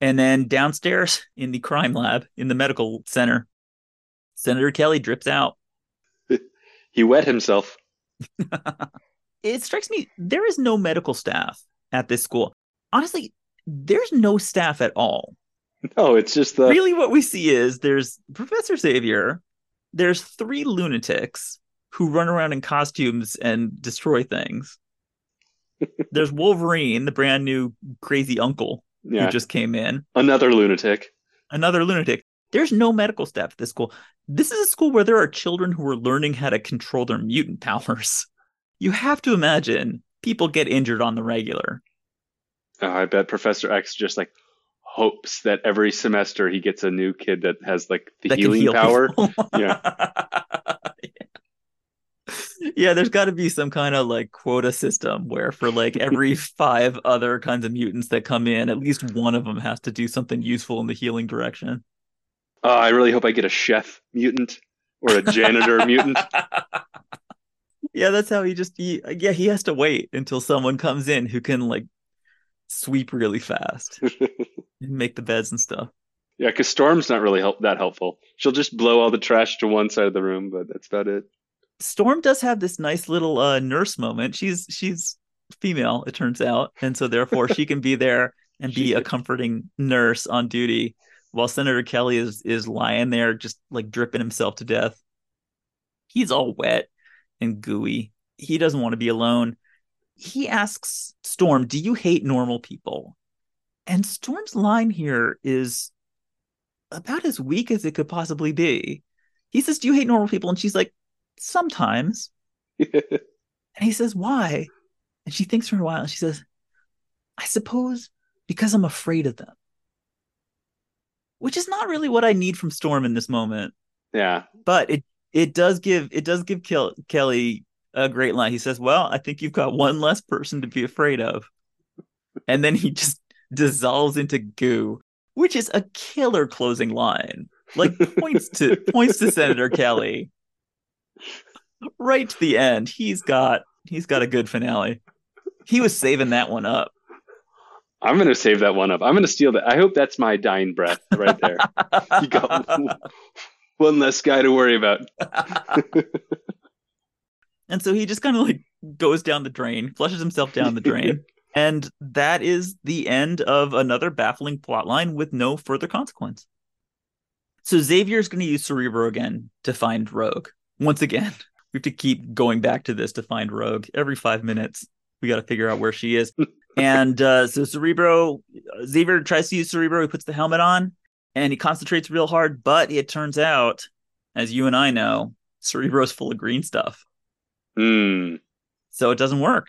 And 0.00 0.18
then 0.18 0.48
downstairs 0.48 1.22
in 1.36 1.52
the 1.52 1.58
crime 1.58 1.92
lab 1.92 2.26
in 2.36 2.48
the 2.48 2.54
medical 2.54 3.02
center, 3.06 3.46
Senator 4.34 4.70
Kelly 4.70 4.98
drips 4.98 5.26
out. 5.26 5.56
He 6.92 7.04
wet 7.04 7.24
himself. 7.24 7.76
It 9.42 9.62
strikes 9.62 9.90
me 9.90 10.08
there 10.18 10.46
is 10.46 10.58
no 10.58 10.76
medical 10.76 11.14
staff 11.14 11.60
at 11.92 12.08
this 12.08 12.22
school. 12.22 12.52
Honestly, 12.92 13.32
there's 13.66 14.12
no 14.12 14.38
staff 14.38 14.80
at 14.80 14.92
all. 14.94 15.34
No, 15.96 16.16
it's 16.16 16.34
just 16.34 16.56
the 16.56 16.68
really 16.68 16.92
what 16.92 17.10
we 17.10 17.22
see 17.22 17.48
is 17.48 17.78
there's 17.78 18.18
Professor 18.34 18.76
Xavier, 18.76 19.40
there's 19.94 20.22
three 20.22 20.64
lunatics 20.64 21.58
who 21.92 22.10
run 22.10 22.28
around 22.28 22.52
in 22.52 22.60
costumes 22.60 23.36
and 23.36 23.80
destroy 23.80 24.22
things. 24.22 24.78
There's 26.12 26.32
Wolverine, 26.32 27.04
the 27.04 27.12
brand 27.12 27.44
new 27.44 27.74
crazy 28.00 28.38
uncle 28.38 28.84
yeah 29.02 29.26
who 29.26 29.30
just 29.30 29.48
came 29.48 29.74
in, 29.74 30.04
another 30.14 30.52
lunatic. 30.52 31.08
another 31.50 31.84
lunatic. 31.84 32.24
There's 32.52 32.72
no 32.72 32.92
medical 32.92 33.26
staff 33.26 33.52
at 33.52 33.58
this 33.58 33.70
school. 33.70 33.92
This 34.26 34.50
is 34.50 34.58
a 34.66 34.70
school 34.70 34.90
where 34.90 35.04
there 35.04 35.18
are 35.18 35.28
children 35.28 35.72
who 35.72 35.86
are 35.86 35.96
learning 35.96 36.34
how 36.34 36.50
to 36.50 36.58
control 36.58 37.04
their 37.04 37.18
mutant 37.18 37.60
powers. 37.60 38.26
You 38.78 38.90
have 38.90 39.22
to 39.22 39.34
imagine 39.34 40.02
people 40.22 40.48
get 40.48 40.68
injured 40.68 41.02
on 41.02 41.14
the 41.14 41.22
regular. 41.22 41.82
Oh, 42.82 42.90
I 42.90 43.04
bet 43.04 43.28
Professor 43.28 43.70
X 43.70 43.94
just 43.94 44.16
like 44.16 44.30
hopes 44.80 45.42
that 45.42 45.60
every 45.64 45.92
semester 45.92 46.48
he 46.48 46.60
gets 46.60 46.82
a 46.82 46.90
new 46.90 47.12
kid 47.14 47.42
that 47.42 47.56
has 47.64 47.88
like 47.88 48.10
the 48.22 48.30
that 48.30 48.38
healing 48.38 48.62
heal 48.62 48.72
power. 48.72 49.10
Yeah. 49.56 49.80
yeah, 52.76 52.92
there's 52.94 53.08
got 53.08 53.26
to 53.26 53.32
be 53.32 53.48
some 53.48 53.70
kind 53.70 53.94
of 53.94 54.06
like 54.06 54.32
quota 54.32 54.72
system 54.72 55.28
where 55.28 55.52
for 55.52 55.70
like 55.70 55.96
every 55.96 56.34
five 56.58 56.98
other 57.04 57.38
kinds 57.38 57.64
of 57.64 57.72
mutants 57.72 58.08
that 58.08 58.24
come 58.24 58.46
in, 58.46 58.68
at 58.68 58.78
least 58.78 59.12
one 59.12 59.34
of 59.34 59.44
them 59.44 59.58
has 59.58 59.80
to 59.80 59.92
do 59.92 60.06
something 60.06 60.42
useful 60.42 60.80
in 60.80 60.86
the 60.86 60.92
healing 60.92 61.26
direction. 61.26 61.82
Oh, 62.62 62.70
I 62.70 62.90
really 62.90 63.12
hope 63.12 63.24
I 63.24 63.30
get 63.30 63.44
a 63.44 63.50
chef 63.50 64.02
mutant 64.12 64.60
or 65.00 65.16
a 65.16 65.22
janitor 65.22 65.84
mutant. 65.86 66.18
Yeah, 67.92 68.10
that's 68.10 68.28
how 68.28 68.42
he 68.42 68.54
just 68.54 68.76
he 68.76 69.00
yeah, 69.16 69.32
he 69.32 69.46
has 69.46 69.62
to 69.64 69.74
wait 69.74 70.10
until 70.12 70.40
someone 70.40 70.76
comes 70.78 71.08
in 71.08 71.26
who 71.26 71.40
can 71.40 71.60
like 71.62 71.86
sweep 72.68 73.12
really 73.12 73.38
fast 73.38 74.00
and 74.02 74.90
make 74.90 75.16
the 75.16 75.22
beds 75.22 75.50
and 75.50 75.58
stuff. 75.58 75.88
Yeah, 76.38 76.48
because 76.48 76.68
Storm's 76.68 77.10
not 77.10 77.20
really 77.20 77.40
help 77.40 77.60
that 77.60 77.76
helpful. 77.76 78.18
She'll 78.36 78.52
just 78.52 78.76
blow 78.76 79.00
all 79.00 79.10
the 79.10 79.18
trash 79.18 79.58
to 79.58 79.66
one 79.66 79.90
side 79.90 80.06
of 80.06 80.14
the 80.14 80.22
room, 80.22 80.50
but 80.50 80.68
that's 80.68 80.86
about 80.86 81.08
it. 81.08 81.24
Storm 81.80 82.20
does 82.20 82.42
have 82.42 82.60
this 82.60 82.78
nice 82.78 83.08
little 83.08 83.38
uh, 83.38 83.58
nurse 83.58 83.98
moment. 83.98 84.34
She's 84.34 84.66
she's 84.68 85.16
female, 85.60 86.04
it 86.06 86.14
turns 86.14 86.40
out, 86.40 86.72
and 86.80 86.96
so 86.96 87.08
therefore 87.08 87.48
she 87.48 87.66
can 87.66 87.80
be 87.80 87.94
there 87.94 88.34
and 88.60 88.72
be 88.72 88.92
a 88.92 89.02
comforting 89.02 89.70
nurse 89.78 90.26
on 90.26 90.48
duty, 90.48 90.94
while 91.32 91.48
Senator 91.48 91.82
Kelly 91.82 92.18
is 92.18 92.42
is 92.42 92.68
lying 92.68 93.10
there 93.10 93.34
just 93.34 93.58
like 93.70 93.90
dripping 93.90 94.20
himself 94.20 94.56
to 94.56 94.64
death. 94.64 95.00
He's 96.06 96.30
all 96.30 96.54
wet 96.54 96.88
and 97.40 97.60
gooey. 97.60 98.12
He 98.36 98.58
doesn't 98.58 98.80
want 98.80 98.92
to 98.92 98.98
be 98.98 99.08
alone. 99.08 99.56
He 100.16 100.48
asks 100.48 101.14
Storm, 101.24 101.66
"Do 101.66 101.78
you 101.78 101.94
hate 101.94 102.24
normal 102.24 102.60
people?" 102.60 103.16
And 103.86 104.04
Storm's 104.04 104.54
line 104.54 104.90
here 104.90 105.38
is 105.42 105.90
about 106.90 107.24
as 107.24 107.40
weak 107.40 107.70
as 107.70 107.84
it 107.86 107.94
could 107.94 108.08
possibly 108.08 108.52
be. 108.52 109.02
He 109.50 109.62
says, 109.62 109.78
"Do 109.78 109.88
you 109.88 109.94
hate 109.94 110.06
normal 110.06 110.28
people?" 110.28 110.50
And 110.50 110.58
she's 110.58 110.74
like, 110.74 110.92
"Sometimes." 111.42 112.30
And 113.76 113.84
he 113.86 113.92
says, 113.92 114.14
Why? 114.14 114.66
And 115.24 115.32
she 115.34 115.44
thinks 115.44 115.68
for 115.68 115.76
a 115.78 115.82
while 115.82 116.00
and 116.00 116.10
she 116.10 116.16
says, 116.18 116.44
I 117.38 117.44
suppose 117.44 118.10
because 118.46 118.74
I'm 118.74 118.84
afraid 118.84 119.26
of 119.26 119.36
them. 119.36 119.54
Which 121.38 121.56
is 121.56 121.68
not 121.68 121.88
really 121.88 122.08
what 122.08 122.24
I 122.24 122.32
need 122.32 122.58
from 122.58 122.70
Storm 122.70 123.04
in 123.04 123.14
this 123.14 123.28
moment. 123.28 123.72
yeah, 124.12 124.42
But 124.64 124.90
it 124.90 125.04
it 125.32 125.54
does 125.54 125.78
give 125.78 126.08
it 126.12 126.24
does 126.24 126.42
give 126.42 126.62
Kel- 126.62 126.94
Kelly 127.08 127.64
a 127.94 128.08
great 128.08 128.34
line. 128.34 128.52
He 128.52 128.58
says, 128.58 128.78
Well, 128.80 129.08
I 129.10 129.18
think 129.18 129.40
you've 129.40 129.52
got 129.52 129.72
one 129.72 130.00
less 130.00 130.20
person 130.20 130.60
to 130.62 130.66
be 130.66 130.84
afraid 130.84 131.20
of. 131.20 131.48
And 132.48 132.62
then 132.62 132.74
he 132.74 132.90
just 132.90 133.20
dissolves 133.54 134.16
into 134.16 134.38
goo, 134.40 135.00
which 135.34 135.56
is 135.56 135.70
a 135.72 135.82
killer 135.94 136.46
closing 136.46 136.90
line. 136.90 137.48
Like 137.76 137.96
points 138.18 138.48
to 138.58 138.76
points 138.76 139.18
to 139.20 139.30
Senator 139.32 139.70
Kelly. 139.70 140.30
Right 141.98 142.28
to 142.28 142.40
the 142.40 142.58
end. 142.58 142.88
He's 142.88 143.22
got 143.22 143.62
he's 143.84 144.06
got 144.06 144.22
a 144.22 144.26
good 144.26 144.48
finale. 144.48 145.00
He 145.66 145.80
was 145.80 145.96
saving 145.96 146.30
that 146.30 146.50
one 146.50 146.66
up. 146.66 146.92
I'm 148.02 148.18
gonna 148.18 148.34
save 148.34 148.60
that 148.60 148.74
one 148.74 148.90
up. 148.90 149.02
I'm 149.02 149.14
gonna 149.14 149.28
steal 149.28 149.52
that. 149.52 149.68
I 149.68 149.76
hope 149.76 149.94
that's 149.94 150.18
my 150.18 150.36
dying 150.36 150.74
breath 150.74 151.00
right 151.14 151.38
there. 151.40 151.58
you 152.22 152.28
got 152.28 152.66
one 153.76 153.98
less 153.98 154.20
guy 154.22 154.42
to 154.42 154.52
worry 154.52 154.76
about. 154.76 155.00
and 157.68 157.82
so 157.82 157.92
he 157.94 158.06
just 158.06 158.22
kind 158.22 158.36
of 158.36 158.46
like 158.46 158.60
goes 158.96 159.22
down 159.22 159.42
the 159.42 159.50
drain, 159.50 159.94
flushes 159.94 160.20
himself 160.20 160.52
down 160.52 160.74
the 160.74 160.80
drain. 160.80 161.24
and 161.54 161.90
that 162.00 162.42
is 162.42 162.76
the 162.84 163.08
end 163.08 163.40
of 163.42 163.74
another 163.74 164.10
baffling 164.10 164.58
plotline 164.58 165.14
with 165.14 165.32
no 165.32 165.56
further 165.56 165.86
consequence. 165.86 166.46
So 167.62 167.78
Xavier's 167.78 168.28
going 168.28 168.40
to 168.40 168.46
use 168.50 168.64
Cerebro 168.64 169.06
again 169.06 169.50
to 169.64 169.74
find 169.74 170.10
Rogue. 170.10 170.48
Once 170.78 171.02
again, 171.02 171.32
we 171.72 171.78
have 171.78 171.82
to 171.82 171.90
keep 171.90 172.34
going 172.34 172.60
back 172.60 172.84
to 172.84 172.94
this 172.94 173.12
to 173.12 173.22
find 173.22 173.52
Rogue 173.52 173.86
every 173.94 174.16
five 174.16 174.42
minutes. 174.42 174.86
We 175.22 175.28
got 175.28 175.36
to 175.36 175.42
figure 175.42 175.68
out 175.68 175.78
where 175.78 175.92
she 175.92 176.16
is. 176.16 176.32
and 176.76 177.20
uh, 177.20 177.46
so 177.46 177.64
Cerebro, 177.64 178.40
Xavier 178.84 179.20
tries 179.20 179.48
to 179.50 179.56
use 179.56 179.70
Cerebro. 179.70 180.02
He 180.02 180.08
puts 180.08 180.24
the 180.24 180.32
helmet 180.32 180.60
on 180.60 180.92
and 181.34 181.52
he 181.52 181.56
concentrates 181.56 182.10
real 182.10 182.26
hard. 182.26 182.64
But 182.64 182.90
it 182.90 183.08
turns 183.08 183.38
out, 183.38 183.86
as 184.34 184.52
you 184.52 184.66
and 184.66 184.74
I 184.74 184.90
know, 184.90 185.34
Cerebro's 185.60 186.12
full 186.12 186.32
of 186.32 186.38
green 186.38 186.62
stuff. 186.62 187.04
Hmm. 187.76 188.36
So 188.90 189.10
it 189.10 189.18
doesn't 189.18 189.40
work. 189.40 189.68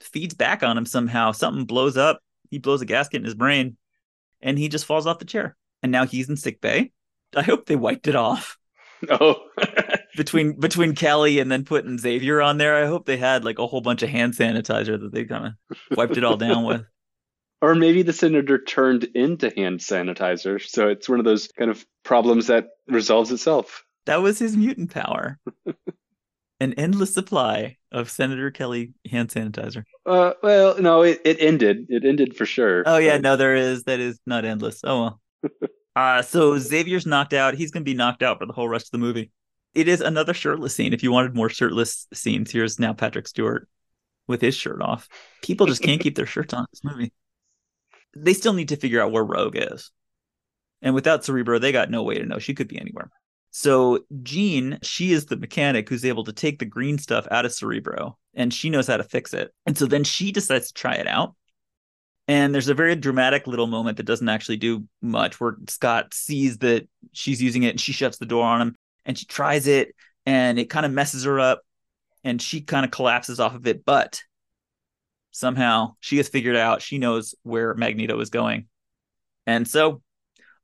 Feeds 0.00 0.34
back 0.34 0.62
on 0.62 0.78
him 0.78 0.86
somehow. 0.86 1.32
Something 1.32 1.66
blows 1.66 1.96
up. 1.96 2.20
He 2.50 2.58
blows 2.58 2.82
a 2.82 2.86
gasket 2.86 3.20
in 3.20 3.24
his 3.24 3.34
brain, 3.34 3.76
and 4.40 4.58
he 4.58 4.68
just 4.68 4.84
falls 4.84 5.06
off 5.06 5.18
the 5.18 5.24
chair. 5.24 5.56
And 5.82 5.90
now 5.90 6.06
he's 6.06 6.28
in 6.28 6.36
sick 6.36 6.60
bay. 6.60 6.92
I 7.34 7.42
hope 7.42 7.66
they 7.66 7.76
wiped 7.76 8.06
it 8.06 8.16
off. 8.16 8.58
Oh. 9.20 9.36
between 10.16 10.58
between 10.58 10.94
Kelly 10.94 11.38
and 11.38 11.50
then 11.50 11.64
putting 11.64 11.98
Xavier 11.98 12.40
on 12.40 12.58
there, 12.58 12.82
I 12.82 12.86
hope 12.86 13.06
they 13.06 13.16
had 13.16 13.44
like 13.44 13.58
a 13.58 13.66
whole 13.66 13.80
bunch 13.80 14.02
of 14.02 14.10
hand 14.10 14.34
sanitizer 14.34 15.00
that 15.00 15.12
they 15.12 15.24
kind 15.24 15.46
of 15.46 15.96
wiped 15.96 16.16
it 16.16 16.24
all 16.24 16.36
down 16.36 16.64
with. 16.64 16.84
Or 17.62 17.74
maybe 17.74 18.02
the 18.02 18.12
senator 18.12 18.58
turned 18.62 19.04
into 19.14 19.50
hand 19.56 19.80
sanitizer, 19.80 20.60
so 20.62 20.88
it's 20.88 21.08
one 21.08 21.18
of 21.18 21.24
those 21.24 21.48
kind 21.48 21.70
of 21.70 21.86
problems 22.02 22.48
that 22.48 22.66
resolves 22.88 23.32
itself. 23.32 23.86
That 24.04 24.20
was 24.20 24.38
his 24.38 24.54
mutant 24.54 24.90
power. 24.90 25.38
An 26.60 26.74
endless 26.74 27.14
supply 27.14 27.78
of 27.90 28.10
Senator 28.10 28.50
Kelly 28.50 28.92
hand 29.10 29.30
sanitizer. 29.30 29.84
Uh, 30.04 30.32
well, 30.42 30.78
no, 30.78 31.04
it, 31.04 31.22
it 31.24 31.38
ended. 31.40 31.86
It 31.88 32.04
ended 32.04 32.36
for 32.36 32.44
sure. 32.44 32.82
Oh 32.84 32.98
yeah, 32.98 33.16
no, 33.16 33.36
there 33.36 33.56
is. 33.56 33.84
That 33.84 33.98
is 33.98 34.20
not 34.26 34.44
endless. 34.44 34.82
Oh 34.84 35.00
well. 35.00 35.20
Uh, 35.96 36.22
so 36.22 36.58
Xavier's 36.58 37.06
knocked 37.06 37.32
out. 37.32 37.54
He's 37.54 37.70
going 37.70 37.84
to 37.84 37.90
be 37.90 37.96
knocked 37.96 38.22
out 38.22 38.38
for 38.38 38.46
the 38.46 38.52
whole 38.52 38.68
rest 38.68 38.86
of 38.86 38.90
the 38.92 38.98
movie. 38.98 39.30
It 39.74 39.88
is 39.88 40.00
another 40.00 40.34
shirtless 40.34 40.74
scene. 40.74 40.92
If 40.92 41.02
you 41.02 41.12
wanted 41.12 41.34
more 41.34 41.48
shirtless 41.48 42.06
scenes, 42.12 42.50
here's 42.50 42.78
now 42.78 42.92
Patrick 42.92 43.26
Stewart 43.26 43.68
with 44.26 44.40
his 44.40 44.54
shirt 44.54 44.80
off. 44.80 45.08
People 45.42 45.66
just 45.66 45.82
can't 45.82 46.00
keep 46.00 46.16
their 46.16 46.26
shirts 46.26 46.54
on 46.54 46.60
in 46.60 46.66
this 46.72 46.84
movie. 46.84 47.12
They 48.16 48.34
still 48.34 48.52
need 48.52 48.68
to 48.68 48.76
figure 48.76 49.02
out 49.02 49.12
where 49.12 49.24
Rogue 49.24 49.56
is. 49.56 49.90
And 50.82 50.94
without 50.94 51.24
Cerebro, 51.24 51.58
they 51.58 51.72
got 51.72 51.90
no 51.90 52.02
way 52.02 52.18
to 52.18 52.26
know. 52.26 52.38
She 52.38 52.54
could 52.54 52.68
be 52.68 52.78
anywhere. 52.78 53.10
So 53.50 54.00
Jean, 54.22 54.78
she 54.82 55.12
is 55.12 55.26
the 55.26 55.36
mechanic 55.36 55.88
who's 55.88 56.04
able 56.04 56.24
to 56.24 56.32
take 56.32 56.58
the 56.58 56.64
green 56.64 56.98
stuff 56.98 57.26
out 57.30 57.44
of 57.44 57.52
Cerebro 57.52 58.18
and 58.34 58.52
she 58.52 58.68
knows 58.68 58.88
how 58.88 58.96
to 58.96 59.04
fix 59.04 59.32
it. 59.32 59.52
And 59.64 59.78
so 59.78 59.86
then 59.86 60.04
she 60.04 60.32
decides 60.32 60.68
to 60.68 60.74
try 60.74 60.94
it 60.94 61.06
out. 61.06 61.34
And 62.26 62.54
there's 62.54 62.68
a 62.68 62.74
very 62.74 62.96
dramatic 62.96 63.46
little 63.46 63.66
moment 63.66 63.98
that 63.98 64.04
doesn't 64.04 64.28
actually 64.28 64.56
do 64.56 64.84
much 65.02 65.40
where 65.40 65.56
Scott 65.68 66.14
sees 66.14 66.58
that 66.58 66.88
she's 67.12 67.42
using 67.42 67.64
it 67.64 67.70
and 67.70 67.80
she 67.80 67.92
shuts 67.92 68.16
the 68.16 68.26
door 68.26 68.44
on 68.44 68.62
him 68.62 68.76
and 69.04 69.18
she 69.18 69.26
tries 69.26 69.66
it 69.66 69.94
and 70.24 70.58
it 70.58 70.70
kind 70.70 70.86
of 70.86 70.92
messes 70.92 71.24
her 71.24 71.38
up 71.38 71.62
and 72.22 72.40
she 72.40 72.62
kind 72.62 72.84
of 72.84 72.90
collapses 72.90 73.40
off 73.40 73.54
of 73.54 73.66
it. 73.66 73.84
But 73.84 74.22
somehow 75.32 75.96
she 76.00 76.16
has 76.16 76.28
figured 76.28 76.56
out, 76.56 76.80
she 76.80 76.96
knows 76.96 77.34
where 77.42 77.74
Magneto 77.74 78.18
is 78.20 78.30
going. 78.30 78.68
And 79.46 79.68
so 79.68 80.00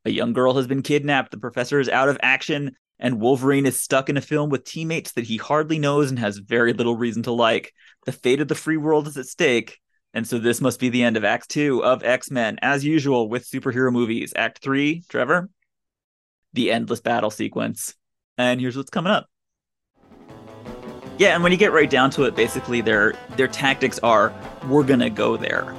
a 0.06 0.10
young 0.10 0.32
girl 0.32 0.54
has 0.54 0.66
been 0.66 0.82
kidnapped. 0.82 1.30
The 1.30 1.36
professor 1.36 1.78
is 1.78 1.90
out 1.90 2.08
of 2.08 2.18
action 2.22 2.74
and 2.98 3.20
Wolverine 3.20 3.66
is 3.66 3.78
stuck 3.78 4.08
in 4.08 4.16
a 4.16 4.22
film 4.22 4.48
with 4.48 4.64
teammates 4.64 5.12
that 5.12 5.24
he 5.24 5.36
hardly 5.36 5.78
knows 5.78 6.08
and 6.08 6.18
has 6.18 6.38
very 6.38 6.72
little 6.72 6.96
reason 6.96 7.22
to 7.24 7.32
like. 7.32 7.74
The 8.06 8.12
fate 8.12 8.40
of 8.40 8.48
the 8.48 8.54
free 8.54 8.78
world 8.78 9.06
is 9.08 9.18
at 9.18 9.26
stake 9.26 9.78
and 10.14 10.26
so 10.26 10.38
this 10.38 10.60
must 10.60 10.80
be 10.80 10.88
the 10.88 11.02
end 11.02 11.16
of 11.16 11.24
Act 11.24 11.48
Two 11.48 11.84
of 11.84 12.02
X 12.02 12.30
Men, 12.30 12.58
as 12.62 12.84
usual 12.84 13.28
with 13.28 13.48
superhero 13.48 13.92
movies. 13.92 14.32
Act 14.36 14.58
Three, 14.62 15.02
Trevor, 15.08 15.48
the 16.52 16.72
endless 16.72 17.00
battle 17.00 17.30
sequence. 17.30 17.94
And 18.38 18.60
here's 18.60 18.76
what's 18.76 18.90
coming 18.90 19.12
up. 19.12 19.26
Yeah, 21.18 21.34
and 21.34 21.42
when 21.42 21.52
you 21.52 21.58
get 21.58 21.72
right 21.72 21.90
down 21.90 22.10
to 22.12 22.24
it, 22.24 22.34
basically 22.34 22.80
their 22.80 23.12
their 23.36 23.48
tactics 23.48 23.98
are 23.98 24.32
we're 24.68 24.84
gonna 24.84 25.10
go 25.10 25.36
there. 25.36 25.74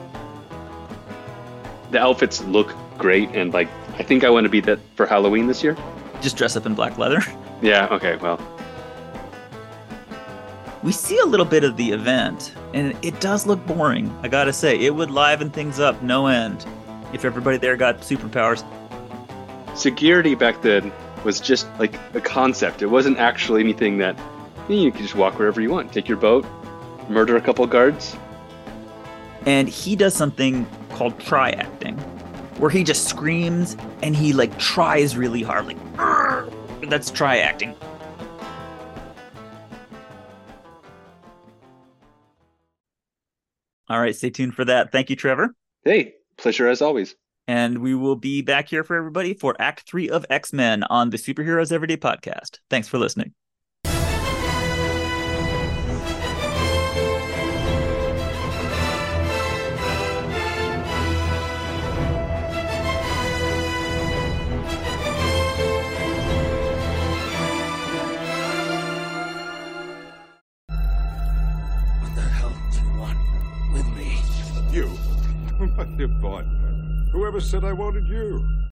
The 1.89 1.99
outfits 1.99 2.41
look 2.43 2.73
great, 2.97 3.29
and 3.29 3.51
like 3.53 3.67
I 3.97 4.03
think 4.03 4.23
I 4.23 4.29
want 4.29 4.45
to 4.45 4.49
be 4.49 4.61
that 4.61 4.79
for 4.95 5.05
Halloween 5.05 5.47
this 5.47 5.63
year. 5.63 5.75
Just 6.21 6.37
dress 6.37 6.55
up 6.55 6.65
in 6.65 6.75
black 6.75 6.97
leather. 6.97 7.21
Yeah. 7.63 7.87
Okay. 7.91 8.15
Well, 8.15 8.39
we 10.83 10.91
see 10.91 11.17
a 11.19 11.25
little 11.25 11.45
bit 11.45 11.63
of 11.63 11.77
the 11.77 11.91
event, 11.91 12.53
and 12.73 12.97
it 13.03 13.19
does 13.19 13.45
look 13.45 13.63
boring. 13.67 14.11
I 14.23 14.27
gotta 14.27 14.53
say, 14.53 14.79
it 14.79 14.95
would 14.95 15.11
liven 15.11 15.51
things 15.51 15.79
up 15.79 16.01
no 16.01 16.27
end 16.27 16.65
if 17.13 17.23
everybody 17.23 17.57
there 17.57 17.77
got 17.77 17.99
superpowers. 18.01 18.63
Security 19.77 20.33
back 20.33 20.61
then 20.61 20.91
was 21.23 21.39
just 21.39 21.67
like 21.77 21.93
a 22.15 22.21
concept. 22.21 22.81
It 22.81 22.87
wasn't 22.87 23.19
actually 23.19 23.61
anything 23.61 23.99
that 23.99 24.17
you 24.67 24.91
could 24.91 25.01
just 25.01 25.15
walk 25.15 25.37
wherever 25.37 25.61
you 25.61 25.69
want. 25.69 25.93
Take 25.93 26.07
your 26.07 26.17
boat, 26.17 26.45
murder 27.09 27.37
a 27.37 27.41
couple 27.41 27.65
guards. 27.67 28.15
And 29.45 29.69
he 29.69 29.95
does 29.95 30.15
something 30.15 30.67
called 30.93 31.19
try 31.19 31.51
acting, 31.51 31.97
where 32.57 32.71
he 32.71 32.83
just 32.83 33.07
screams 33.07 33.77
and 34.01 34.15
he 34.15 34.33
like 34.33 34.57
tries 34.57 35.15
really 35.15 35.43
hard, 35.43 35.67
like 35.67 36.89
that's 36.89 37.11
try 37.11 37.37
acting. 37.37 37.75
All 43.91 43.99
right, 43.99 44.15
stay 44.15 44.29
tuned 44.29 44.55
for 44.55 44.63
that. 44.63 44.93
Thank 44.93 45.09
you, 45.09 45.17
Trevor. 45.17 45.53
Hey, 45.83 46.13
pleasure 46.37 46.69
as 46.69 46.81
always. 46.81 47.13
And 47.45 47.79
we 47.79 47.93
will 47.93 48.15
be 48.15 48.41
back 48.41 48.69
here 48.69 48.85
for 48.85 48.95
everybody 48.95 49.33
for 49.33 49.53
Act 49.59 49.81
Three 49.81 50.09
of 50.09 50.25
X 50.29 50.53
Men 50.53 50.83
on 50.83 51.09
the 51.09 51.17
Superheroes 51.17 51.73
Everyday 51.73 51.97
podcast. 51.97 52.59
Thanks 52.69 52.87
for 52.87 52.97
listening. 52.97 53.33
Boy, 76.07 76.43
whoever 77.11 77.39
said 77.39 77.63
I 77.63 77.73
wanted 77.73 78.07
you? 78.07 78.70